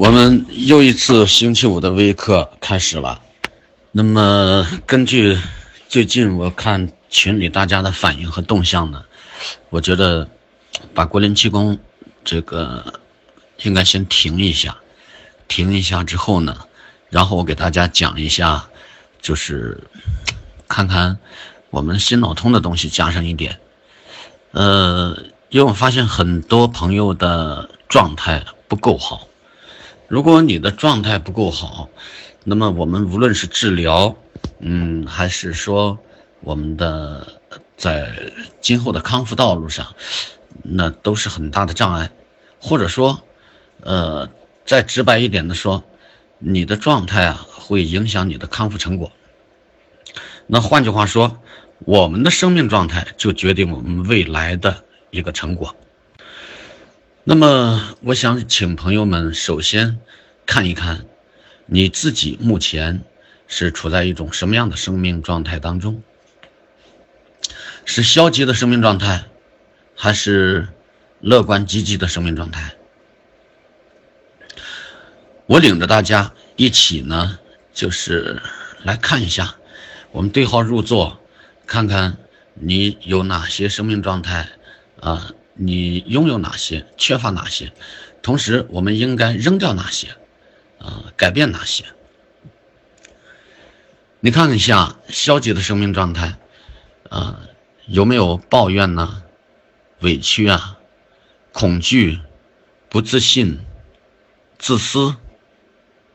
[0.00, 3.20] 我们又一次星期五的微课开始了。
[3.92, 5.38] 那么，根据
[5.90, 9.04] 最近我看群里大家的反应和动向呢，
[9.68, 10.26] 我觉得
[10.94, 11.78] 把国林气功
[12.24, 12.98] 这个
[13.58, 14.74] 应该先停一下，
[15.48, 16.56] 停一下之后呢，
[17.10, 18.70] 然后我给大家讲一下，
[19.20, 19.78] 就是
[20.66, 21.18] 看看
[21.68, 23.60] 我们心脑通的东西加上一点。
[24.52, 25.14] 呃，
[25.50, 29.26] 因为我发现很多朋友的状态不够好。
[30.10, 31.88] 如果你的状态不够好，
[32.42, 34.16] 那么我们无论是治疗，
[34.58, 35.96] 嗯，还是说
[36.40, 37.24] 我们的
[37.76, 38.12] 在
[38.60, 39.86] 今后的康复道路上，
[40.64, 42.10] 那都是很大的障碍，
[42.58, 43.22] 或者说，
[43.82, 44.28] 呃，
[44.66, 45.84] 再直白一点的说，
[46.40, 49.12] 你的状态啊会影响你的康复成果。
[50.48, 51.40] 那换句话说，
[51.84, 55.76] 我们的生命状态就决定我们未来的一个成果。
[57.22, 59.98] 那么，我想请朋友们首先
[60.46, 61.04] 看一看，
[61.66, 63.02] 你自己目前
[63.46, 66.02] 是处在一种什么样的生命状态当中？
[67.84, 69.26] 是消极的生命状态，
[69.94, 70.66] 还是
[71.20, 72.74] 乐观积极的生命状态？
[75.44, 77.38] 我领着大家一起呢，
[77.74, 78.40] 就是
[78.82, 79.56] 来看一下，
[80.10, 81.20] 我们对号入座，
[81.66, 82.16] 看看
[82.54, 84.48] 你有哪些生命状态
[85.00, 85.30] 啊？
[85.62, 87.70] 你拥有哪些，缺乏哪些？
[88.22, 90.08] 同时，我们应该扔掉哪些？
[90.78, 91.84] 啊，改变哪些？
[94.20, 96.38] 你看一下消极的生命状态，
[97.10, 97.42] 啊，
[97.86, 99.22] 有没有抱怨呢？
[100.00, 100.78] 委屈啊，
[101.52, 102.18] 恐惧，
[102.88, 103.58] 不自信，
[104.58, 105.14] 自私，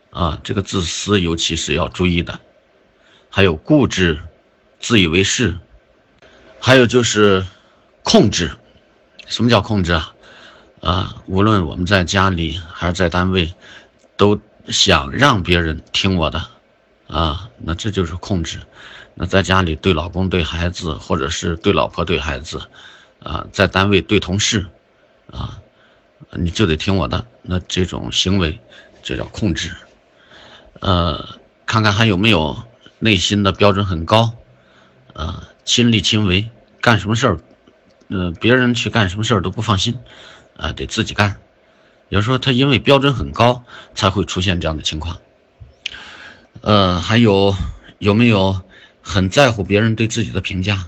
[0.09, 2.39] 啊，这个自私尤其是要注意的。
[3.29, 4.19] 还有固执，
[4.79, 5.55] 自以为是，
[6.59, 7.45] 还有就是
[8.01, 8.57] 控制。
[9.25, 10.13] 什么叫控制啊？
[10.81, 13.51] 啊，无论我们在家里还是在单位，
[14.15, 16.45] 都想让别人听我的，
[17.07, 18.59] 啊，那这就是控制。
[19.15, 22.61] 那在家里对老公、对孩子，或者是对老婆、对孩子，
[23.23, 24.66] 啊，在单位对同事，
[25.31, 25.59] 啊，
[26.31, 27.25] 你就得听我的。
[27.41, 28.59] 那这种行为，
[29.01, 29.71] 这叫控制。
[30.81, 31.27] 呃，
[31.66, 32.61] 看看还有没有
[33.00, 34.33] 内心的标准很高，
[35.13, 36.47] 啊，亲力亲为，
[36.79, 37.39] 干什么事儿。
[38.09, 39.97] 呃，别人去干什么事儿都不放心，
[40.57, 41.38] 啊，得自己干。
[42.09, 43.63] 有时候他因为标准很高，
[43.95, 45.17] 才会出现这样的情况。
[46.61, 47.55] 呃，还有
[47.99, 48.61] 有没有
[49.01, 50.88] 很在乎别人对自己的评价？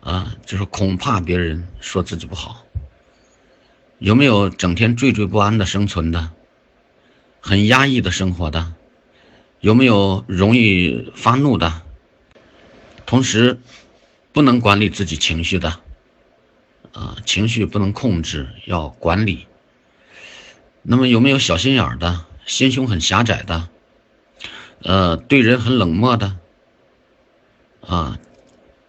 [0.00, 2.64] 啊，就是恐怕别人说自己不好。
[3.98, 6.30] 有没有整天惴惴不安的生存的？
[7.40, 8.72] 很压抑的生活的？
[9.60, 11.82] 有没有容易发怒的？
[13.06, 13.60] 同时
[14.32, 15.80] 不能管理自己情绪的？
[16.94, 19.46] 啊，情绪不能控制，要管理。
[20.82, 23.68] 那么有没有小心眼的，心胸很狭窄的？
[24.82, 26.36] 呃，对人很冷漠的？
[27.80, 28.18] 啊，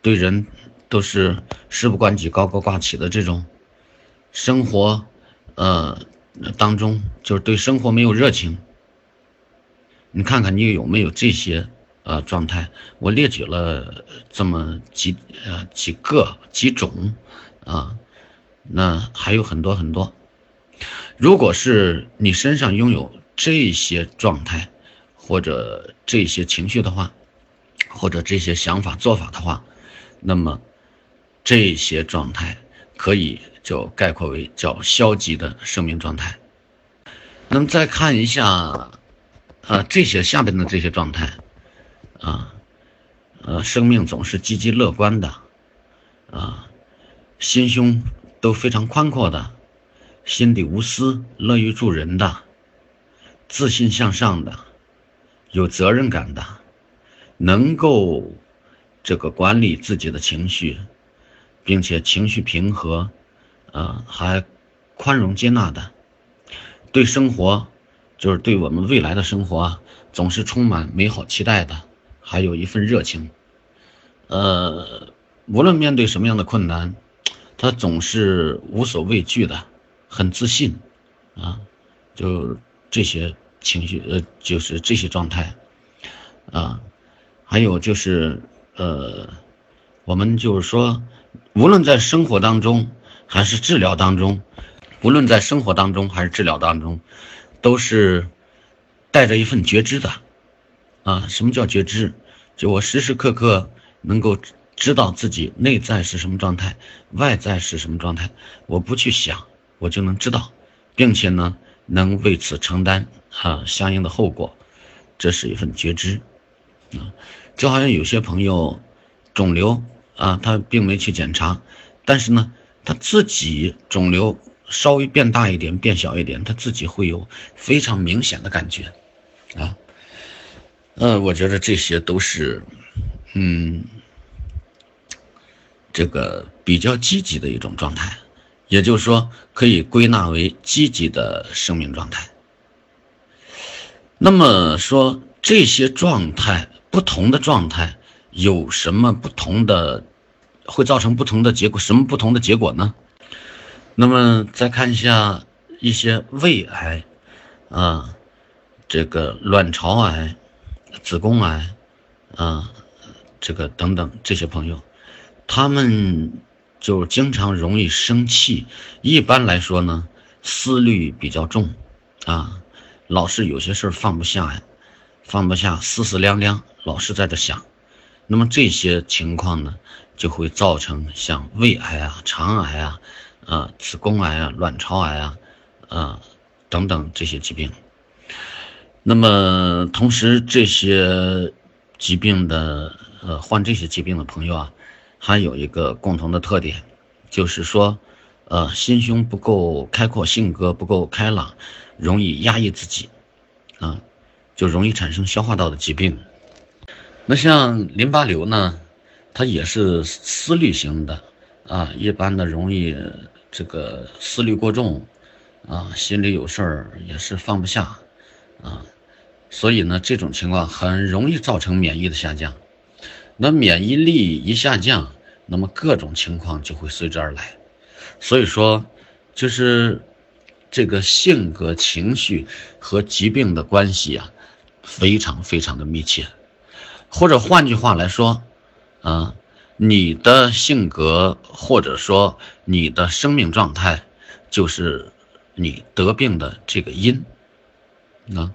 [0.04, 0.46] 对人
[0.88, 3.44] 都是事不关己、高高挂起的这种？
[4.32, 5.06] 生活，
[5.56, 5.98] 呃，
[6.58, 8.60] 当中就是对生活没有热情。
[10.12, 11.68] 你看看你有没有这些
[12.04, 12.70] 呃状态？
[13.00, 17.16] 我列举了这么几呃几个几种。
[17.66, 17.98] 啊，
[18.64, 20.14] 那还有很多很多。
[21.18, 24.70] 如果是你身上拥有这些状态，
[25.16, 27.12] 或者这些情绪的话，
[27.90, 29.64] 或者这些想法做法的话，
[30.20, 30.62] 那么
[31.44, 32.58] 这些状态
[32.98, 36.38] 可以就概括为叫消极的生命状态。
[37.48, 41.34] 那么再看一下，啊，这些下边的这些状态，
[42.20, 42.54] 啊，
[43.42, 45.34] 呃，生命总是积极乐观的，
[46.30, 46.68] 啊。
[47.40, 48.02] 心胸
[48.40, 49.52] 都非常宽阔的，
[50.24, 52.38] 心底无私、乐于助人的，
[53.48, 54.58] 自信向上的，
[55.52, 56.44] 有责任感的，
[57.38, 58.32] 能够
[59.04, 60.78] 这个管理自己的情绪，
[61.64, 63.10] 并且情绪平和，
[63.72, 64.44] 啊，还
[64.96, 65.92] 宽容接纳的，
[66.92, 67.68] 对生活，
[68.18, 69.80] 就是对我们未来的生活，
[70.14, 71.84] 总是充满美好期待的，
[72.22, 73.30] 还有一份热情，
[74.28, 75.14] 呃，
[75.48, 76.96] 无论面对什么样的困难。
[77.58, 79.64] 他总是无所畏惧的，
[80.10, 80.76] 很自信，
[81.36, 81.60] 啊，
[82.14, 82.58] 就
[82.92, 85.56] 这些情绪，呃，就是这些状态，
[86.52, 86.82] 啊，
[87.46, 88.42] 还有就是，
[88.76, 89.30] 呃，
[90.04, 91.02] 我们就是说，
[91.54, 92.92] 无论在生活当中
[93.26, 94.42] 还是治疗当中，
[95.02, 97.00] 无论在生活当中还是治疗当中，
[97.62, 98.28] 都是
[99.12, 100.12] 带着一份觉知的，
[101.04, 102.14] 啊，什么叫觉知？
[102.58, 103.70] 就我时时刻刻
[104.02, 104.38] 能够。
[104.76, 106.76] 知道自己内在是什么状态，
[107.12, 108.30] 外在是什么状态，
[108.68, 109.46] 我不去想，
[109.80, 110.52] 我就能知道，
[110.96, 113.08] 并且呢，能为此承担
[113.42, 114.56] 啊相应的后果，
[115.18, 116.20] 这是一份觉知
[116.94, 117.14] 啊。
[117.56, 118.82] 就好像有些朋友
[119.34, 119.82] 肿瘤
[120.18, 121.62] 啊，他并没去检查，
[122.04, 122.52] 但是呢，
[122.84, 124.38] 他自己肿瘤
[124.68, 128.92] 稍微变大一点、变小一点，他自己会有非常明显的感觉
[129.56, 129.78] 啊。
[130.96, 132.62] 呃，我觉得这些都是
[133.34, 133.84] 嗯，
[135.96, 138.18] 这个比较积极的一种状态。
[138.68, 142.28] 也就是说，可以归纳为积极的生命状态。
[144.18, 147.96] 那么说，这些状态不同的状态
[148.32, 150.04] 有什么不同的，
[150.66, 151.80] 会造成不同的结果？
[151.80, 152.94] 什么不同的结果呢？
[153.94, 155.46] 那么再看一下
[155.80, 157.06] 一些胃癌，
[157.70, 158.16] 啊，
[158.90, 160.36] 这个卵巢癌、
[161.04, 161.70] 子宫癌，
[162.36, 162.72] 啊，
[163.40, 164.82] 这个等等这些朋友，
[165.48, 166.42] 他们。
[166.78, 168.68] 就经常容易生气，
[169.02, 170.08] 一般来说呢，
[170.44, 171.74] 思虑比较重，
[172.26, 172.60] 啊，
[173.08, 174.62] 老是有些事儿放不下呀，
[175.24, 177.66] 放不下，思思量量，老是在这想，
[178.28, 179.74] 那么这些情况呢，
[180.16, 183.00] 就会造成像胃癌啊、肠癌啊、
[183.48, 185.38] 啊子宫癌啊、卵巢癌啊、
[185.88, 186.22] 啊
[186.70, 187.72] 等等这些疾病。
[189.02, 191.52] 那么同时，这些
[191.98, 194.72] 疾病的呃患这些疾病的朋友啊。
[195.28, 196.84] 还有一个共同的特点，
[197.32, 197.98] 就是说，
[198.48, 201.56] 呃，心胸不够开阔，性格不够开朗，
[201.98, 203.10] 容易压抑自己，
[203.80, 204.00] 啊，
[204.56, 206.20] 就容易产生消化道的疾病。
[207.26, 208.80] 那像淋巴瘤呢，
[209.34, 211.24] 它也是思虑型的，
[211.68, 212.96] 啊，一般的容易
[213.50, 215.08] 这个思虑过重，
[215.68, 217.98] 啊，心里有事儿也是放不下，
[218.62, 218.86] 啊，
[219.50, 222.54] 所以呢，这种情况很容易造成免疫的下降。
[223.38, 225.12] 那免疫力一下降，
[225.46, 227.58] 那么各种情况就会随之而来。
[228.20, 228.86] 所以说，
[229.34, 230.02] 就是
[230.70, 232.48] 这个性格、情绪
[232.80, 234.32] 和疾病的关系啊，
[234.84, 236.28] 非常非常的密切。
[237.10, 238.44] 或者换句话来说，
[239.02, 239.36] 啊，
[239.78, 244.04] 你的性格或者说你的生命状态，
[244.50, 245.12] 就是
[245.54, 247.24] 你得病的这个因。
[248.36, 248.54] 啊，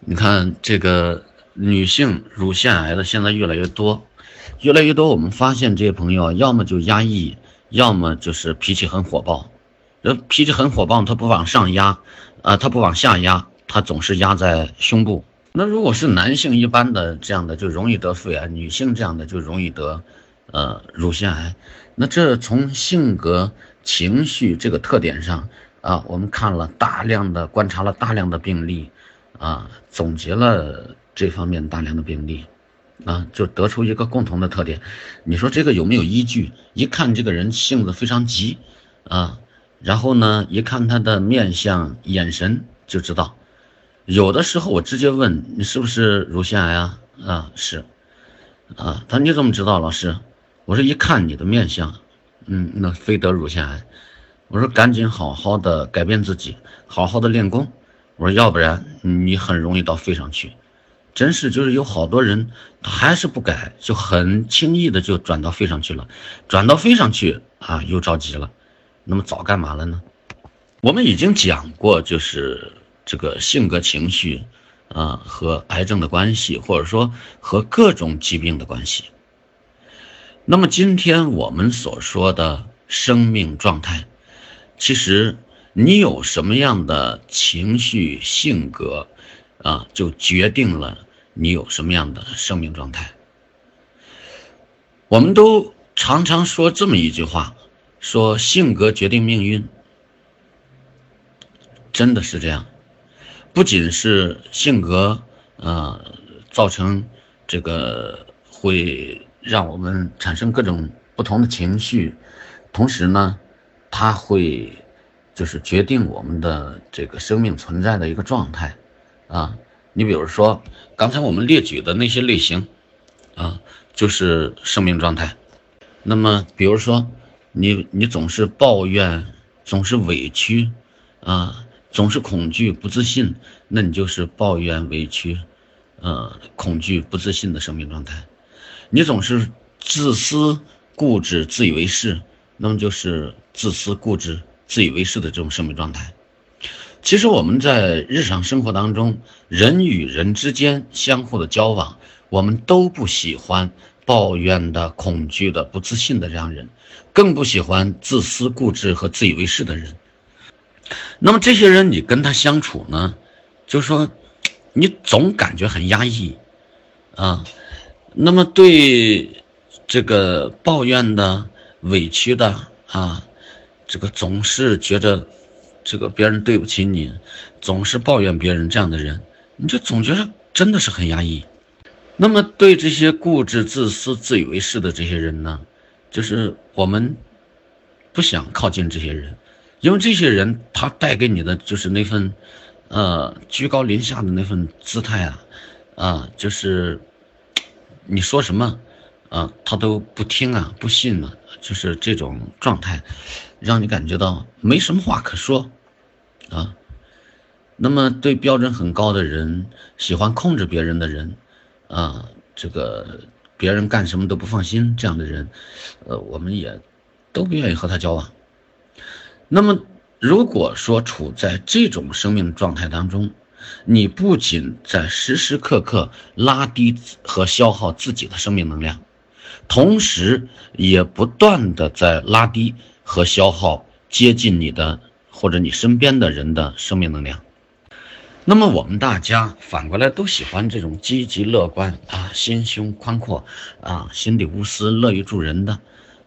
[0.00, 1.24] 你看这个。
[1.56, 4.04] 女性乳腺癌的现在越来越多，
[4.64, 5.10] 越来越多。
[5.10, 7.36] 我们发现这些朋友要么就压抑，
[7.68, 9.50] 要么就是脾气很火爆。
[10.00, 11.98] 呃，脾气很火爆，他不往上压，
[12.40, 15.22] 啊，他不往下压，他总是压在胸部。
[15.52, 20.02] 那如果是男性一般的这样的，就容易得肺癌；女性这样的就容易得，
[20.50, 21.54] 呃，乳腺癌。
[21.94, 23.52] 那这从性格、
[23.82, 25.46] 情绪这个特点上
[25.82, 28.90] 啊，我们看了大量的观察了大量的病例，
[29.38, 30.96] 啊，总结了。
[31.16, 32.44] 这方面大量的病例，
[33.04, 34.80] 啊，就得出一个共同的特点。
[35.24, 36.52] 你说这个有没有依据？
[36.72, 38.58] 一看这个人性子非常急，
[39.08, 39.38] 啊，
[39.80, 43.36] 然后呢，一看他的面相、眼神就知道。
[44.06, 47.00] 有的时候我直接问你是不是乳腺癌啊？
[47.26, 47.84] 啊，是，
[48.76, 49.80] 啊，他你怎么知道？
[49.80, 50.16] 老师，
[50.64, 51.94] 我说一看你的面相，
[52.46, 53.84] 嗯，那非得乳腺癌。
[54.48, 56.56] 我说赶紧好好的改变自己，
[56.86, 57.72] 好好的练功。
[58.16, 60.52] 我说要不然你很容易到肺上去。
[61.14, 62.50] 真是，就是有好多人，
[62.82, 66.08] 他还是不改，就很轻易的就转到肺上去了，
[66.48, 68.50] 转到肺上去啊，又着急了。
[69.04, 70.02] 那么早干嘛了呢？
[70.80, 72.72] 我们已经讲过，就是
[73.04, 74.42] 这个性格、情绪
[74.88, 79.04] 啊和癌症的关系，或者说和各种疾病的关系。
[80.44, 84.04] 那么今天我们所说的生命状态，
[84.76, 85.38] 其实
[85.72, 89.06] 你有什么样的情绪、性格？
[89.64, 90.98] 啊，就决定了
[91.32, 93.12] 你有什么样的生命状态。
[95.08, 97.54] 我们都常常说这么一句话，
[97.98, 99.66] 说性格决定命运，
[101.92, 102.66] 真的是这样。
[103.54, 105.22] 不仅是性格，
[105.56, 106.12] 呃，
[106.50, 107.08] 造成
[107.46, 112.14] 这个会让我们产生各种不同的情绪，
[112.70, 113.38] 同时呢，
[113.90, 114.76] 它会
[115.34, 118.76] 就是决定我们的这个生命存在的一个状态。
[119.34, 119.58] 啊，
[119.92, 120.62] 你比如说
[120.94, 122.68] 刚才我们列举的那些类型，
[123.34, 123.60] 啊，
[123.92, 125.34] 就是生命状态。
[126.04, 127.10] 那么，比如说
[127.50, 129.26] 你你总是抱怨，
[129.64, 130.70] 总是委屈，
[131.20, 133.34] 啊，总是恐惧不自信，
[133.66, 135.40] 那你就是抱怨委屈，
[136.00, 138.14] 呃，恐惧不自信的生命状态。
[138.88, 139.48] 你总是
[139.80, 140.60] 自私
[140.94, 142.20] 固执自以为是，
[142.56, 146.14] 那么就是自私固执自以为是的这种生命状态。
[147.04, 149.18] 其实我们在日常生活当中，
[149.48, 151.98] 人与人之间相互的交往，
[152.30, 153.70] 我们都不喜欢
[154.06, 156.66] 抱怨的、恐惧的、不自信的这样人，
[157.12, 159.94] 更不喜欢自私固执和自以为是的人。
[161.18, 163.14] 那么这些人你跟他相处呢，
[163.66, 164.10] 就说
[164.72, 166.34] 你总感觉很压抑
[167.16, 167.44] 啊。
[168.14, 169.44] 那么对
[169.86, 171.46] 这个抱怨的、
[171.82, 173.22] 委屈的啊，
[173.86, 175.26] 这个总是觉着
[175.84, 177.12] 这个别人对不起你，
[177.60, 179.20] 总是抱怨别人这样的人，
[179.56, 181.44] 你就总觉得真的是很压抑。
[182.16, 185.60] 那么对这些固执、自私、自以为是的这些人呢，
[186.10, 187.16] 就是我们
[188.12, 189.36] 不想靠近这些人，
[189.80, 192.32] 因为这些人他带给你的就是那份
[192.88, 195.44] 呃居高临下的那份姿态啊，
[195.96, 197.00] 啊，就是
[198.06, 198.78] 你说什么
[199.34, 203.02] 啊，他都不听啊，不信啊，就是这种状态，
[203.58, 205.68] 让你感觉到没什么话可说
[206.50, 206.76] 啊。
[207.76, 211.36] 那么对标准很高的人，喜欢控制别人的人。
[211.88, 213.20] 啊，这个
[213.56, 215.48] 别人干什么都不放心，这样的人，
[216.06, 216.80] 呃，我们也
[217.32, 218.32] 都不愿意和他交往。
[219.48, 219.84] 那么，
[220.20, 223.32] 如果说处在这种生命状态当中，
[223.84, 229.00] 你不仅在时时刻刻拉低和消耗自己的生命能量，
[229.68, 237.40] 同时也不断的在拉低和消耗接近你的或者你身边的人的生命能量。
[238.44, 243.44] 那么我们大家反过来都喜欢这种积极乐观啊，心胸宽阔
[243.80, 245.78] 啊，心底无私、乐于助人的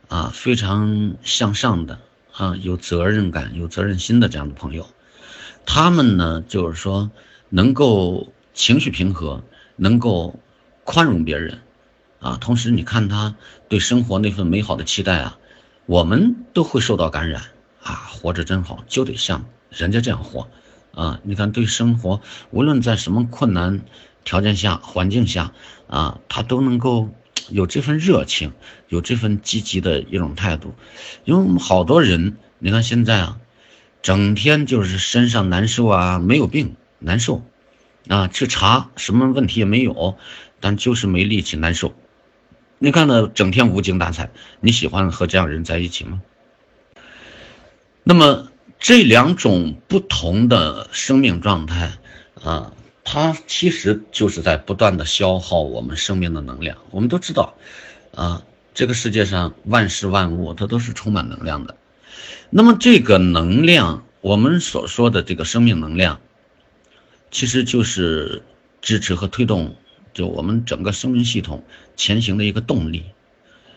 [0.07, 1.99] 啊，非常向上的
[2.31, 4.87] 啊，有责任感、有责任心的这样的朋友。
[5.63, 7.11] 他们呢，就是说
[7.49, 9.43] 能够情绪平和，
[9.75, 10.39] 能够
[10.83, 11.59] 宽容别人
[12.19, 13.35] 啊，同时你看他
[13.69, 15.37] 对生活那份美好的期待啊，
[15.85, 17.43] 我们都会受到感染
[17.81, 20.47] 啊，活着真好，就得像人家这样活。
[20.93, 23.81] 啊，你看，对生活，无论在什么困难
[24.23, 25.53] 条件下、环境下，
[25.85, 27.09] 啊，他都能够
[27.49, 28.53] 有这份热情，
[28.87, 30.73] 有这份积极的一种态度。
[31.23, 33.37] 因为我们好多人，你看现在啊，
[34.01, 37.43] 整天就是身上难受啊，没有病难受，
[38.07, 40.17] 啊，去查什么问题也没有，
[40.59, 41.93] 但就是没力气难受。
[42.79, 44.29] 你看呢，整天无精打采，
[44.59, 46.21] 你喜欢和这样人在一起吗？
[48.03, 48.49] 那么。
[48.79, 51.93] 这两种不同的生命状态，
[52.43, 52.71] 啊，
[53.03, 56.77] 它其实就是在不断的消耗我们生命的能量。
[56.91, 57.55] 我们都知道，
[58.13, 58.43] 啊，
[58.75, 61.75] 这个世界上万事万物它都是充满能量的。
[62.51, 66.19] 那么这个能量，我们所说的这个生命能量，
[67.31, 68.43] 其实就是
[68.79, 69.75] 支持和推动
[70.17, 71.63] 就我们整个生命系统
[71.95, 73.05] 前行的一个动力。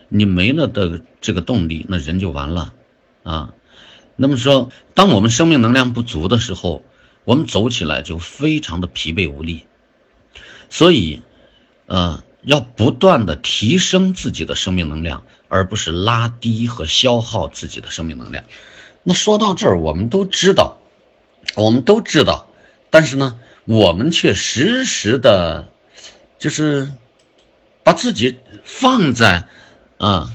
[0.09, 2.73] 你没了的这个动力，那人就完了，
[3.23, 3.52] 啊。
[4.16, 6.82] 那么说，当我们生命能量不足的时候，
[7.25, 9.66] 我们走起来就非常的疲惫无力。
[10.70, 11.20] 所以，
[11.87, 18.44] 呃，要不断的提升自己的生命能量，而不是拉低和消耗自己的生命能量。
[19.02, 20.78] 那说到这儿，我们都知道，
[21.54, 22.49] 我们都知道，
[22.90, 25.68] 但是呢，我们却时时的，
[26.40, 26.90] 就是
[27.85, 29.47] 把自己放在，
[29.99, 30.32] 啊，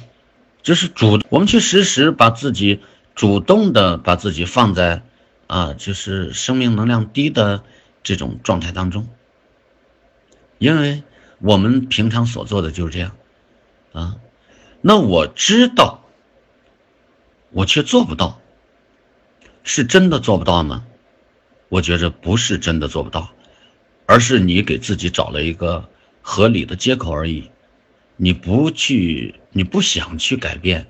[0.63, 2.79] 就是主，我们去时时把自己。
[3.15, 5.01] 主动的把自己放在，
[5.47, 7.63] 啊，就是生命能量低的
[8.03, 9.07] 这种状态当中，
[10.57, 11.01] 因为
[11.39, 13.15] 我们平常所做的就是这样，
[13.93, 14.17] 啊，
[14.81, 16.03] 那我知道，
[17.51, 18.41] 我却做不到，
[19.63, 20.85] 是真的做不到吗？
[21.69, 23.29] 我觉着不是真的做不到，
[24.05, 25.88] 而是你给自己找了一个
[26.27, 27.51] 合理的借口而已，
[28.17, 30.88] 你不去，你不想去改变，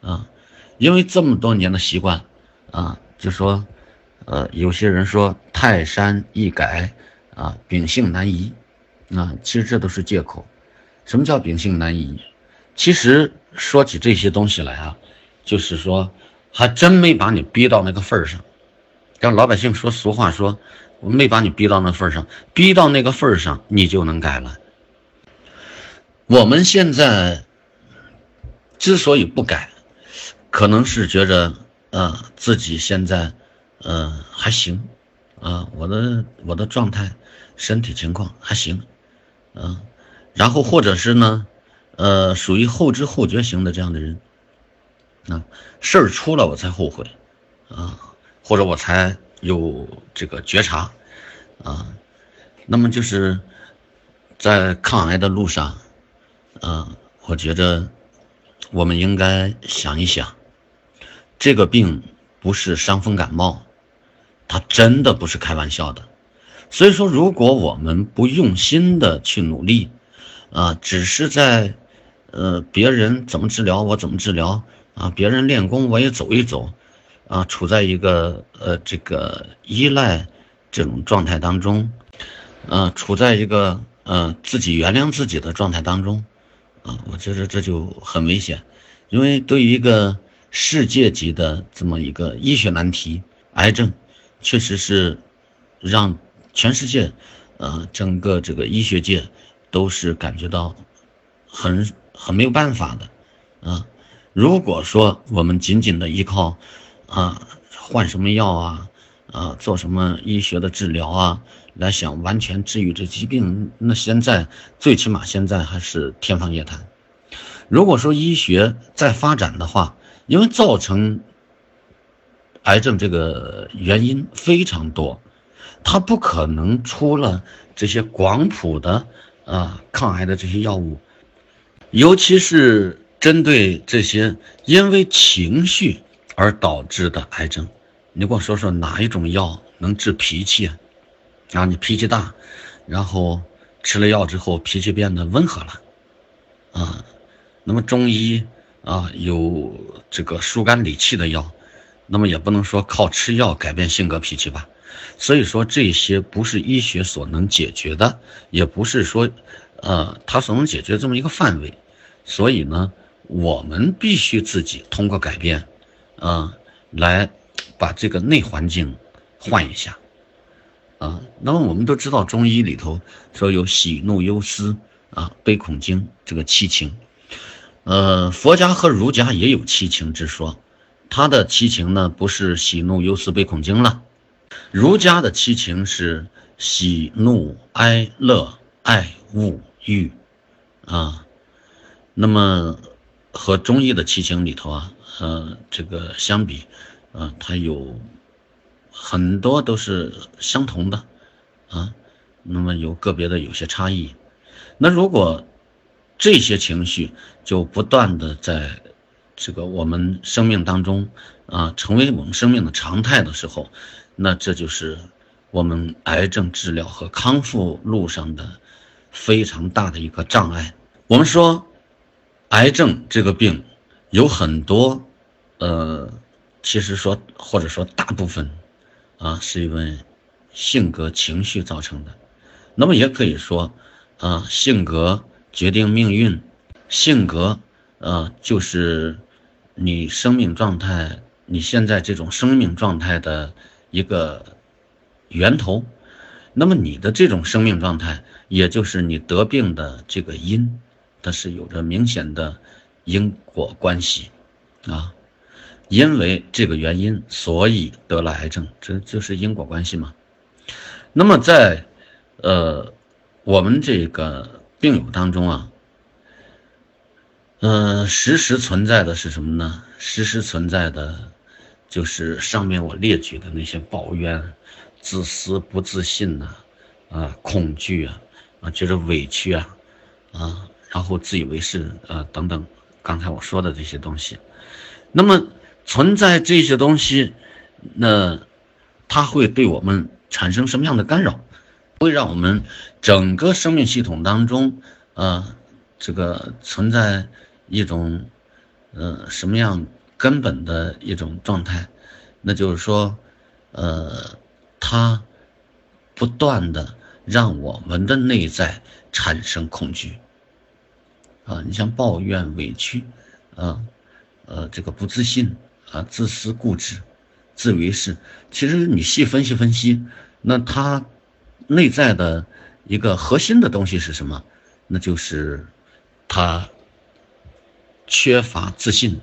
[0.00, 0.26] 啊。
[0.78, 2.22] 因为这么多年的习惯，
[2.70, 3.62] 啊，就说，
[4.24, 6.90] 呃，有些人说泰山易改，
[7.34, 8.54] 啊，秉性难移，
[9.14, 10.46] 啊，其实这都是借口。
[11.04, 12.18] 什么叫秉性难移？
[12.74, 14.96] 其实说起这些东西来啊，
[15.44, 16.10] 就是说，
[16.50, 18.40] 还真没把你逼到那个份儿上。
[19.20, 20.58] 让老百姓说俗话说，
[21.00, 24.56] 我没把你逼到那份儿上，逼到那个份儿上，你就能改了。
[26.30, 27.44] 我们现在
[28.78, 29.68] 之所以不改。
[30.48, 31.54] 可能是觉着，
[31.90, 33.32] 呃，自己现在，
[33.78, 34.88] 呃，还行，
[35.40, 37.12] 啊，我的我的状态，
[37.56, 38.82] 身体情况还行，
[39.54, 39.80] 嗯，
[40.32, 41.46] 然后或者是呢，
[41.96, 44.20] 呃，属于后知后觉型的这样的人，
[45.28, 45.42] 啊，
[45.80, 47.04] 事儿出了我才后悔，
[47.68, 47.98] 啊，
[48.44, 50.90] 或者我才有这个觉察，
[51.64, 51.86] 啊，
[52.66, 53.40] 那么就是
[54.36, 55.78] 在抗癌的路上，
[56.60, 57.88] 啊，我觉得
[58.70, 60.34] 我们应该想一想。
[61.38, 62.02] 这个病
[62.40, 63.62] 不是伤风感冒，
[64.46, 66.02] 它真的不是开玩笑的。
[66.70, 69.88] 所以说，如果我们不用心的去努力，
[70.52, 71.74] 啊，只是在，
[72.30, 74.62] 呃，别人怎么治疗我怎么治疗
[74.94, 76.72] 啊，别人练功我也走一走，
[77.26, 80.28] 啊，处在一个呃这个依赖
[80.70, 81.90] 这种状态当中，
[82.68, 86.24] 呃，处在一个呃自己原谅自己的状态当中，
[86.82, 88.62] 啊，我觉得这就很危险，
[89.08, 90.18] 因为对于一个
[90.50, 93.22] 世界级的这么一个医学难题，
[93.54, 93.92] 癌症，
[94.40, 95.18] 确实是
[95.80, 96.18] 让
[96.52, 97.12] 全世界，
[97.58, 99.28] 呃，整个这个医学界
[99.70, 100.74] 都是感觉到
[101.46, 103.86] 很很没有办法的，啊，
[104.32, 106.56] 如果说我们仅仅的依靠。
[107.10, 107.42] 啊，
[107.76, 108.88] 换什么药啊？
[109.32, 111.42] 啊，做什么医学的治疗啊？
[111.74, 114.46] 来想完全治愈这疾病，那现在
[114.78, 116.86] 最起码现在还是天方夜谭。
[117.68, 119.96] 如果说医学在发展的话，
[120.26, 121.20] 因为造成
[122.62, 125.20] 癌症这个原因非常多，
[125.84, 127.42] 它不可能出了
[127.74, 129.06] 这些广谱的
[129.44, 130.98] 啊抗癌的这些药物，
[131.90, 136.00] 尤其是针对这些因为情绪。
[136.36, 137.68] 而导致的癌症，
[138.14, 140.74] 你给我说说哪一种药能治脾气啊？
[141.52, 142.34] 啊，你脾气大，
[142.86, 143.40] 然后
[143.82, 145.80] 吃了药之后脾气变得温和了，
[146.72, 147.04] 啊，
[147.64, 148.46] 那么中医
[148.84, 149.74] 啊有
[150.10, 151.50] 这个疏肝理气的药，
[152.06, 154.68] 那么也不能说靠吃药改变性格脾气吧？
[155.18, 158.18] 所以说这些不是医学所能解决的，
[158.50, 159.28] 也不是说，
[159.82, 161.74] 呃，它所能解决这么一个范围，
[162.24, 162.92] 所以呢，
[163.26, 165.66] 我们必须自己通过改变。
[166.18, 166.54] 啊，
[166.90, 167.30] 来
[167.78, 168.94] 把这个内环境
[169.38, 169.96] 换一下，
[171.00, 173.00] 啊，那么我们都知道中医里头
[173.32, 174.76] 说有喜怒忧思
[175.08, 176.94] 啊悲恐惊这个七情，
[177.84, 180.60] 呃，佛家和儒家也有七情之说，
[181.08, 184.02] 他的七情呢不是喜怒忧思悲恐惊了，
[184.70, 186.26] 儒家的七情是
[186.58, 190.12] 喜怒哀乐爱恶欲，
[190.84, 191.24] 啊，
[192.12, 192.78] 那么
[193.32, 194.92] 和中医的七情里头啊。
[195.18, 196.64] 呃，这个相比，
[197.12, 198.00] 啊，它有
[199.02, 201.02] 很多都是相同的，
[201.70, 201.94] 啊，
[202.42, 204.14] 那么有个别的有些差异。
[204.76, 205.42] 那如果
[206.18, 208.82] 这些情绪就不断的在
[209.34, 211.08] 这个我们生命当中
[211.46, 213.70] 啊，成为我们生命的常态的时候，
[214.16, 214.98] 那这就是
[215.50, 218.60] 我们癌症治疗和康复路上的
[219.10, 220.74] 非常大的一个障碍。
[221.06, 221.66] 我们说，
[222.50, 223.64] 癌症这个病
[224.10, 225.02] 有很多。
[225.58, 226.10] 呃，
[226.62, 228.50] 其实说或者说大部分，
[229.20, 229.98] 啊，是因为
[230.50, 232.16] 性格情绪造成的。
[232.74, 233.70] 那么也可以说，
[234.18, 236.40] 啊，性格决定命运，
[236.88, 237.60] 性格，
[237.98, 239.18] 呃，就是
[239.74, 243.52] 你生命状态，你现在这种生命状态的
[243.90, 244.56] 一个
[245.28, 245.84] 源头。
[246.54, 250.80] 那么你的这种生命状态，也就是你得病的这个因，
[251.20, 252.56] 它是有着明显的
[253.04, 254.30] 因果关系，
[254.86, 255.12] 啊。
[255.90, 260.14] 因为这个原因，所以得了癌症，这就是因果关系嘛。
[261.12, 261.84] 那么在，
[262.36, 262.94] 呃，
[263.42, 264.48] 我们这个
[264.78, 265.68] 病友当中啊，
[267.58, 269.82] 呃，时时存在的是什么呢？
[269.98, 271.18] 时时存在的，
[271.88, 274.40] 就是上面我列举的那些抱怨、
[275.00, 276.54] 自私、不自信呐，
[277.10, 278.22] 啊，恐惧啊，
[278.60, 279.76] 啊，觉得委屈啊，
[280.30, 282.64] 啊，然后自以为是啊，等等，
[283.02, 284.38] 刚才我说的这些东西，
[285.10, 285.44] 那么。
[285.84, 287.34] 存在这些东西，
[287.94, 288.40] 那
[289.08, 291.40] 它会对我们产生什么样的干扰？
[291.98, 292.62] 会让我们
[293.02, 294.80] 整个生命系统当中，
[295.14, 295.54] 呃，
[295.98, 297.28] 这个存在
[297.68, 298.24] 一种，
[298.94, 301.88] 呃，什么样根本的一种状态？
[302.40, 303.18] 那就是说，
[303.72, 304.38] 呃，
[304.78, 305.22] 它
[306.14, 306.94] 不断的
[307.26, 308.80] 让我们的内在
[309.12, 310.18] 产生恐惧。
[311.44, 313.04] 啊，你像抱怨、委屈，
[313.56, 313.80] 啊，
[314.46, 315.56] 呃，这个不自信。
[315.90, 317.00] 啊，自私固执，
[317.54, 318.16] 自以为是。
[318.50, 320.04] 其实你细分析分析，
[320.40, 321.04] 那他
[321.66, 322.46] 内在的
[322.84, 324.44] 一个核心的东西是什么？
[324.86, 325.66] 那就是
[326.28, 326.68] 他
[328.06, 329.20] 缺乏自信。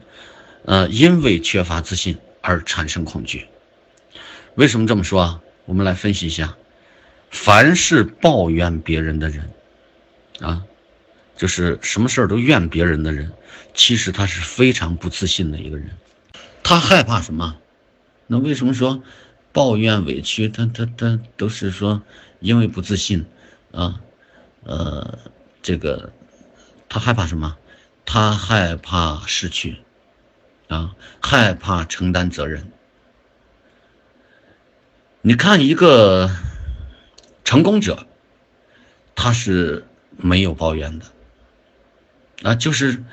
[0.65, 3.47] 呃，因为缺乏自信而产生恐惧。
[4.55, 5.41] 为什么这么说啊？
[5.65, 6.55] 我们来分析一下。
[7.29, 9.49] 凡是抱怨别人的人，
[10.39, 10.63] 啊，
[11.35, 13.31] 就是什么事儿都怨别人的人，
[13.73, 15.89] 其实他是非常不自信的一个人。
[16.69, 17.55] 他害怕什么？
[18.27, 19.01] 那为什么说
[19.53, 20.49] 抱怨委屈？
[20.49, 22.03] 他他他都是说
[22.41, 23.25] 因为不自信
[23.71, 24.01] 啊，
[24.65, 25.17] 呃，
[25.61, 26.11] 这个
[26.89, 27.57] 他害怕什么？
[28.05, 29.77] 他害怕失去
[30.67, 32.69] 啊，害怕承担责任。
[35.21, 36.29] 你看一个
[37.45, 38.05] 成功者，
[39.15, 41.05] 他是没有抱怨的
[42.43, 43.05] 啊，就是